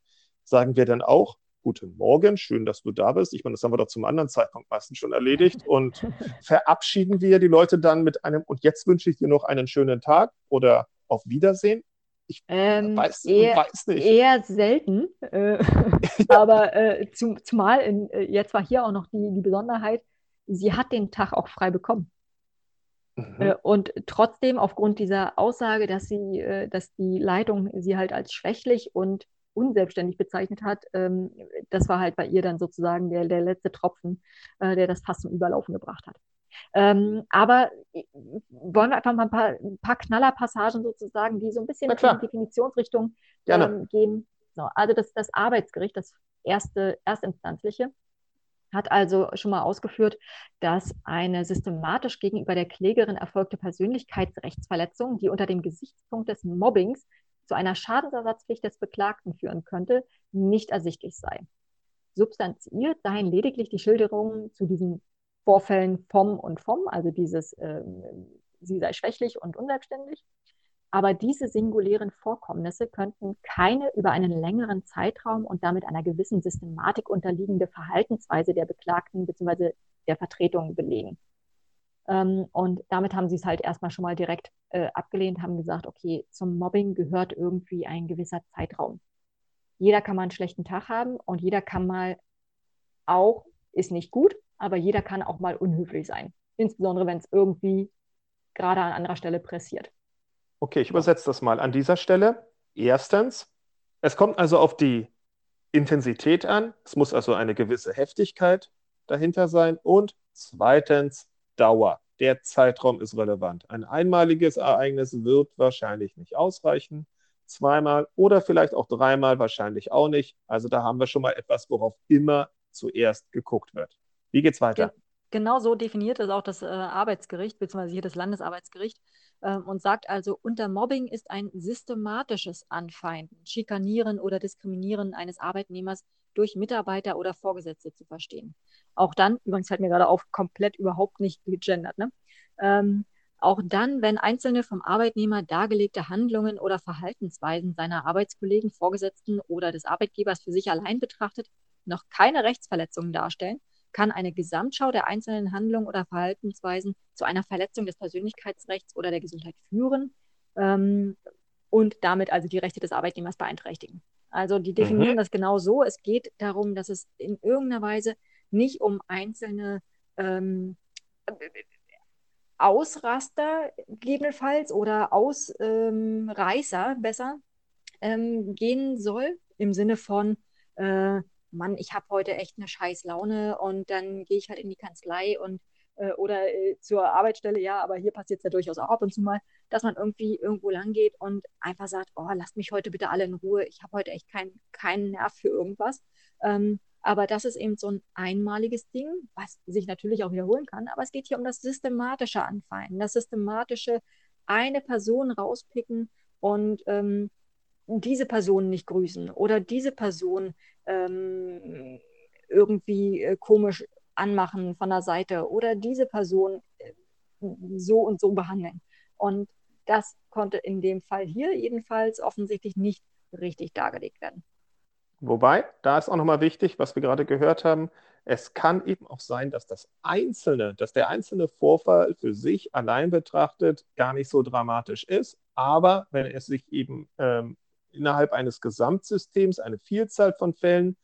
sagen 0.45 0.77
wir 0.77 0.87
dann 0.87 1.03
auch, 1.03 1.39
Guten 1.63 1.97
Morgen, 1.97 2.37
schön, 2.37 2.67
dass 2.67 2.83
du 2.83 2.93
da 2.93 3.13
bist. 3.13 3.33
Ich 3.33 3.43
meine, 3.43 3.55
das 3.55 3.63
haben 3.63 3.73
wir 3.73 3.79
doch 3.79 3.87
zum 3.87 4.05
anderen 4.05 4.29
Zeitpunkt 4.29 4.71
meistens 4.71 4.99
schon 4.99 5.15
erledigt. 5.15 5.67
Und 5.67 6.07
verabschieden 6.43 7.23
wir 7.23 7.39
die 7.39 7.49
Leute 7.49 7.79
dann 7.79 8.03
mit 8.03 8.23
einem, 8.23 8.43
und 8.43 8.63
jetzt 8.63 8.87
wünsche 8.87 9.09
ich 9.09 9.17
dir 9.17 9.29
noch 9.29 9.45
einen 9.45 9.67
schönen 9.67 10.03
Tag 10.03 10.33
oder 10.51 10.89
auf 11.09 11.23
Wiedersehen. 11.25 11.83
Ich 12.27 12.43
ähm, 12.49 12.97
weiß, 12.97 13.27
eher, 13.27 13.57
weiß, 13.57 13.87
nicht. 13.89 14.05
Eher 14.05 14.43
selten. 14.43 15.09
Äh. 15.21 15.59
Aber 16.29 16.75
äh, 16.75 17.11
zum, 17.13 17.43
zumal 17.45 17.81
in, 17.81 18.09
äh, 18.11 18.23
jetzt 18.23 18.55
war 18.55 18.65
hier 18.65 18.85
auch 18.85 18.93
noch 18.93 19.07
die, 19.09 19.31
die 19.35 19.43
Besonderheit, 19.43 20.03
sie 20.47 20.73
hat 20.73 20.93
den 20.93 21.11
Tag 21.11 21.33
auch 21.33 21.49
frei 21.49 21.71
bekommen. 21.71 22.11
Mhm. 23.17 23.37
Äh, 23.41 23.55
und 23.63 23.93
trotzdem, 24.07 24.59
aufgrund 24.59 24.99
dieser 24.99 25.39
Aussage, 25.39 25.87
dass 25.87 26.09
sie, 26.09 26.41
äh, 26.41 26.69
dass 26.69 26.95
die 26.95 27.19
Leitung 27.19 27.71
sie 27.75 27.97
halt 27.97 28.13
als 28.13 28.33
schwächlich 28.33 28.91
und 28.95 29.27
unselbstständig 29.53 30.17
bezeichnet 30.17 30.63
hat, 30.63 30.85
ähm, 30.95 31.31
das 31.71 31.89
war 31.89 32.01
halt 32.01 32.17
bei 32.17 32.27
ihr 32.27 32.43
dann 32.43 32.59
sozusagen 32.59 33.11
der, 33.11 33.27
der 33.27 33.41
letzte 33.41 33.71
Tropfen, 33.71 34.21
der 34.61 34.89
das 34.89 35.03
fast 35.03 35.23
zum 35.23 35.33
Überlaufen 35.33 35.75
gebracht 35.75 36.07
hat. 36.09 36.17
Ähm, 36.73 37.25
aber 37.31 37.71
wollen 38.51 38.91
wir 38.91 38.97
einfach 38.97 39.13
mal 39.13 39.25
ein 39.25 39.31
paar, 39.31 39.49
ein 39.49 39.79
paar 39.79 39.97
Knallerpassagen 39.97 40.83
sozusagen, 40.83 41.41
die 41.41 41.53
so 41.53 41.61
ein 41.61 41.67
bisschen 41.67 41.91
in 41.91 41.97
die 41.97 42.21
Definitionsrichtung 42.21 43.15
ähm, 43.47 43.87
gehen. 43.91 44.27
So, 44.55 44.69
also 44.75 44.95
das, 44.95 45.13
das 45.13 45.33
Arbeitsgericht, 45.33 45.97
das 45.97 46.15
erste, 46.43 46.99
erstinstanzliche, 47.05 47.93
hat 48.73 48.91
also 48.91 49.29
schon 49.35 49.53
mal 49.53 49.63
ausgeführt, 49.63 50.19
dass 50.61 50.95
eine 51.05 51.45
systematisch 51.45 52.19
gegenüber 52.19 52.55
der 52.55 52.67
Klägerin 52.67 53.17
erfolgte 53.17 53.57
Persönlichkeitsrechtsverletzung, 53.57 55.19
die 55.19 55.29
unter 55.29 55.47
dem 55.47 55.63
Gesichtspunkt 55.63 56.29
des 56.29 56.45
Mobbings 56.45 57.07
zu 57.47 57.55
einer 57.55 57.75
Schadensersatzpflicht 57.75 58.65
des 58.65 58.79
Beklagten 58.79 59.35
führen 59.35 59.65
könnte, 59.65 60.05
nicht 60.33 60.71
ersichtlich 60.71 61.17
sei. 61.17 61.47
Substanziert 62.15 62.99
seien 63.03 63.31
lediglich 63.31 63.69
die 63.69 63.79
Schilderungen 63.79 64.53
zu 64.55 64.67
diesen 64.67 65.03
Vorfällen 65.45 66.07
vom 66.09 66.39
und 66.39 66.61
vom, 66.61 66.89
also 66.89 67.11
dieses, 67.11 67.53
äh, 67.55 67.83
sie 68.61 68.79
sei 68.79 68.93
schwächlich 68.93 69.41
und 69.41 69.57
unselbstständig. 69.57 70.25
Aber 70.91 71.13
diese 71.13 71.49
singulären 71.49 72.13
Vorkommnisse 72.13 72.87
könnten 72.87 73.37
keine 73.43 73.91
über 73.97 74.13
einen 74.13 74.31
längeren 74.31 74.85
Zeitraum 74.85 75.45
und 75.45 75.65
damit 75.65 75.85
einer 75.85 76.05
gewissen 76.05 76.41
Systematik 76.41 77.11
unterliegende 77.11 77.67
Verhaltensweise 77.67 78.55
der 78.55 78.65
Beklagten 78.65 79.27
bzw. 79.27 79.73
der 80.07 80.17
Vertretung 80.17 80.77
belegen. 80.77 81.19
Ähm, 82.07 82.47
und 82.53 82.83
damit 82.91 83.15
haben 83.15 83.29
sie 83.29 83.37
es 83.37 83.45
halt 83.45 83.61
erstmal 83.61 83.91
schon 83.91 84.05
mal 84.05 84.15
direkt 84.15 84.53
äh, 84.71 84.89
abgelehnt, 84.95 85.43
haben 85.43 85.57
gesagt, 85.57 85.87
okay, 85.87 86.27
zum 86.31 86.59
Mobbing 86.59 86.95
gehört 86.95 87.33
irgendwie 87.33 87.87
ein 87.87 88.07
gewisser 88.07 88.43
Zeitraum. 88.55 89.01
Jeder 89.79 90.01
kann 90.01 90.17
mal 90.17 90.23
einen 90.23 90.31
schlechten 90.31 90.65
Tag 90.65 90.89
haben 90.89 91.17
und 91.17 91.41
jeder 91.41 91.61
kann 91.61 91.87
mal 91.87 92.19
auch, 93.07 93.47
ist 93.73 93.91
nicht 93.91 94.11
gut, 94.11 94.37
aber 94.59 94.77
jeder 94.77 95.03
kann 95.03 95.23
auch 95.23 95.41
mal 95.41 95.57
unhöflich 95.57 96.07
sein. 96.07 96.33
Insbesondere, 96.57 97.07
wenn 97.07 97.19
es 97.19 97.29
irgendwie 97.31 97.91
gerade 98.55 98.81
an 98.81 98.93
anderer 98.93 99.17
Stelle 99.17 99.41
pressiert. 99.41 99.91
Okay, 100.61 100.81
ich 100.81 100.91
übersetze 100.91 101.27
das 101.27 101.43
mal 101.43 101.61
an 101.61 101.73
dieser 101.73 101.97
Stelle. 101.97 102.47
Erstens, 102.75 103.51
es 104.01 104.17
kommt 104.17 104.39
also 104.39 104.59
auf 104.59 104.77
die 104.77 105.09
Intensität 105.73 106.47
an. 106.47 106.73
Es 106.85 106.97
muss 106.97 107.13
also 107.13 107.35
eine 107.35 107.55
gewisse 107.55 107.93
Heftigkeit 107.93 108.71
dahinter 109.07 109.49
sein. 109.49 109.79
Und 109.83 110.15
zweitens, 110.33 111.29
Dauer. 111.57 112.01
Der 112.21 112.43
Zeitraum 112.43 113.01
ist 113.01 113.17
relevant. 113.17 113.69
Ein 113.69 113.85
einmaliges 113.85 114.57
Ereignis 114.57 115.25
wird 115.25 115.51
wahrscheinlich 115.57 116.17
nicht 116.17 116.37
ausreichen. 116.37 117.07
Zweimal 117.47 118.07
oder 118.15 118.41
vielleicht 118.41 118.73
auch 118.73 118.87
dreimal 118.87 119.39
wahrscheinlich 119.39 119.91
auch 119.91 120.09
nicht. 120.09 120.37
Also 120.47 120.69
da 120.69 120.83
haben 120.83 120.99
wir 120.99 121.07
schon 121.07 121.23
mal 121.23 121.33
etwas, 121.33 121.69
worauf 121.71 121.95
immer 122.09 122.51
zuerst 122.71 123.31
geguckt 123.33 123.75
wird. 123.75 123.99
Wie 124.35 124.43
geht's 124.43 124.61
weiter? 124.61 124.93
Genau 125.31 125.61
so 125.61 125.77
definiert 125.77 126.19
es 126.19 126.29
auch 126.29 126.43
das 126.43 126.63
äh, 126.63 126.67
Arbeitsgericht, 126.67 127.61
beziehungsweise 127.61 127.93
hier 127.93 128.03
das 128.03 128.17
Landesarbeitsgericht, 128.17 128.99
äh, 129.43 129.57
und 129.57 129.81
sagt 129.81 130.09
also, 130.09 130.37
unter 130.43 130.67
Mobbing 130.67 131.07
ist 131.07 131.31
ein 131.31 131.51
systematisches 131.55 132.67
Anfeinden, 132.69 133.37
Schikanieren 133.45 134.19
oder 134.19 134.41
Diskriminieren 134.41 135.15
eines 135.15 135.39
Arbeitnehmers 135.39 136.05
durch 136.35 136.57
Mitarbeiter 136.57 137.17
oder 137.17 137.33
Vorgesetzte 137.33 137.95
zu 137.95 138.05
verstehen. 138.07 138.57
Auch 138.97 139.15
dann, 139.15 139.39
übrigens 139.45 139.69
fällt 139.69 139.81
mir 139.81 139.89
gerade 139.89 140.09
auf, 140.09 140.25
komplett 140.33 140.77
überhaupt 140.77 141.21
nicht 141.21 141.45
gegendert, 141.45 141.97
ne? 141.97 142.11
Ähm, 142.61 143.05
auch 143.39 143.61
dann, 143.65 144.03
wenn 144.03 144.19
einzelne 144.19 144.65
vom 144.65 144.83
Arbeitnehmer 144.83 145.43
dargelegte 145.43 146.09
Handlungen 146.09 146.59
oder 146.59 146.81
Verhaltensweisen 146.81 147.75
seiner 147.75 148.05
Arbeitskollegen, 148.05 148.71
Vorgesetzten 148.71 149.39
oder 149.47 149.71
des 149.71 149.85
Arbeitgebers 149.85 150.43
für 150.43 150.51
sich 150.51 150.71
allein 150.71 150.99
betrachtet 150.99 151.49
noch 151.85 152.03
keine 152.09 152.43
Rechtsverletzungen 152.43 153.13
darstellen, 153.13 153.61
kann 153.95 154.11
eine 154.11 154.33
Gesamtschau 154.33 154.91
der 154.91 155.07
einzelnen 155.07 155.53
Handlungen 155.53 155.87
oder 155.87 156.05
Verhaltensweisen 156.05 156.95
zu 157.15 157.25
einer 157.25 157.43
Verletzung 157.43 157.87
des 157.87 157.97
Persönlichkeitsrechts 157.97 158.95
oder 158.97 159.11
der 159.11 159.21
Gesundheit 159.21 159.55
führen 159.71 160.13
ähm, 160.57 161.17
und 161.71 161.97
damit 162.03 162.31
also 162.31 162.49
die 162.49 162.59
Rechte 162.59 162.81
des 162.81 162.93
Arbeitnehmers 162.93 163.37
beeinträchtigen. 163.37 164.03
Also 164.31 164.59
die 164.59 164.75
definieren 164.75 165.15
mhm. 165.15 165.19
das 165.19 165.31
genau 165.31 165.59
so. 165.59 165.83
Es 165.83 166.03
geht 166.03 166.33
darum, 166.39 166.75
dass 166.75 166.89
es 166.89 167.07
in 167.19 167.39
irgendeiner 167.41 167.81
Weise 167.81 168.17
nicht 168.51 168.81
um 168.81 169.01
einzelne 169.07 169.81
ähm, 170.17 170.77
Ausraster 172.59 173.73
gegebenenfalls 173.87 174.73
oder 174.73 175.13
Ausreißer 175.13 176.93
ähm, 176.93 177.03
besser 177.03 177.39
ähm, 178.01 178.55
gehen 178.55 178.99
soll, 178.99 179.39
im 179.57 179.73
Sinne 179.73 179.97
von, 179.97 180.37
äh, 180.77 181.21
Mann, 181.55 181.77
ich 181.79 181.93
habe 181.93 182.07
heute 182.11 182.35
echt 182.35 182.59
eine 182.59 182.69
scheiß 182.69 183.05
Laune 183.05 183.59
und 183.59 183.91
dann 183.91 184.25
gehe 184.25 184.39
ich 184.39 184.49
halt 184.49 184.59
in 184.59 184.69
die 184.69 184.77
Kanzlei 184.77 185.39
und 185.39 185.61
äh, 185.97 186.13
oder 186.13 186.53
äh, 186.53 186.77
zur 186.81 187.05
Arbeitsstelle, 187.05 187.61
ja, 187.61 187.83
aber 187.83 187.97
hier 187.97 188.13
passiert 188.13 188.41
es 188.41 188.45
ja 188.45 188.51
durchaus 188.51 188.79
auch 188.79 188.89
ab 188.89 189.03
und 189.03 189.13
zu 189.13 189.21
mal, 189.21 189.41
dass 189.71 189.83
man 189.83 189.97
irgendwie 189.97 190.37
irgendwo 190.37 190.71
lang 190.71 190.93
geht 190.93 191.15
und 191.21 191.45
einfach 191.61 191.89
sagt, 191.89 192.11
oh, 192.17 192.29
lasst 192.35 192.57
mich 192.57 192.73
heute 192.73 192.91
bitte 192.91 193.11
alle 193.11 193.25
in 193.25 193.35
Ruhe, 193.35 193.65
ich 193.65 193.83
habe 193.83 193.93
heute 193.93 194.11
echt 194.11 194.29
keinen 194.29 194.61
kein 194.73 195.11
Nerv 195.11 195.33
für 195.35 195.49
irgendwas. 195.49 196.03
Ähm, 196.43 196.81
aber 197.03 197.27
das 197.27 197.45
ist 197.45 197.57
eben 197.57 197.77
so 197.77 197.91
ein 197.91 198.03
einmaliges 198.15 198.89
Ding, 198.91 199.09
was 199.35 199.59
sich 199.67 199.87
natürlich 199.87 200.25
auch 200.25 200.33
wiederholen 200.33 200.65
kann. 200.65 200.89
Aber 200.89 201.03
es 201.03 201.13
geht 201.13 201.27
hier 201.29 201.37
um 201.37 201.45
das 201.45 201.61
systematische 201.61 202.43
Anfeinden, 202.43 202.99
das 202.99 203.13
systematische 203.13 204.01
eine 204.47 204.81
Person 204.81 205.31
rauspicken 205.31 206.11
und 206.41 206.83
ähm, 206.87 207.31
diese 207.87 208.27
Person 208.27 208.71
nicht 208.71 208.87
grüßen 208.87 209.31
oder 209.31 209.61
diese 209.61 209.93
Person 209.93 210.55
ähm, 210.87 212.01
irgendwie 212.49 213.23
äh, 213.23 213.37
komisch 213.39 213.85
anmachen 214.15 214.77
von 214.77 214.91
der 214.91 215.03
Seite 215.03 215.51
oder 215.51 215.75
diese 215.75 216.07
Person 216.07 216.63
äh, 216.79 216.93
so 217.77 218.01
und 218.01 218.21
so 218.21 218.33
behandeln. 218.33 218.81
Und 219.17 219.49
das 219.87 220.17
konnte 220.31 220.57
in 220.59 220.81
dem 220.81 221.03
Fall 221.03 221.27
hier 221.27 221.55
jedenfalls 221.57 222.21
offensichtlich 222.21 222.77
nicht 222.77 223.03
richtig 223.33 223.73
dargelegt 223.73 224.21
werden. 224.21 224.43
Wobei, 225.21 225.65
da 225.83 225.99
ist 225.99 226.09
auch 226.09 226.17
nochmal 226.17 226.41
wichtig, 226.41 226.79
was 226.79 226.95
wir 226.95 227.03
gerade 227.03 227.25
gehört 227.25 227.65
haben, 227.65 227.91
Es 228.27 228.55
kann 228.55 228.87
eben 228.87 229.07
auch 229.07 229.21
sein, 229.21 229.51
dass 229.51 229.67
das 229.67 229.89
einzelne, 230.03 230.75
dass 230.75 230.93
der 230.95 231.09
einzelne 231.09 231.47
Vorfall 231.47 232.15
für 232.15 232.33
sich 232.35 232.75
allein 232.75 233.11
betrachtet 233.11 233.85
gar 233.97 234.15
nicht 234.15 234.31
so 234.31 234.43
dramatisch 234.43 235.05
ist. 235.05 235.37
Aber 235.55 236.07
wenn 236.11 236.27
es 236.27 236.47
sich 236.47 236.71
eben 236.73 237.09
ähm, 237.19 237.57
innerhalb 237.95 238.33
eines 238.33 238.61
Gesamtsystems 238.61 239.59
eine 239.59 239.79
Vielzahl 239.79 240.35
von 240.39 240.55
Fällen 240.55 240.97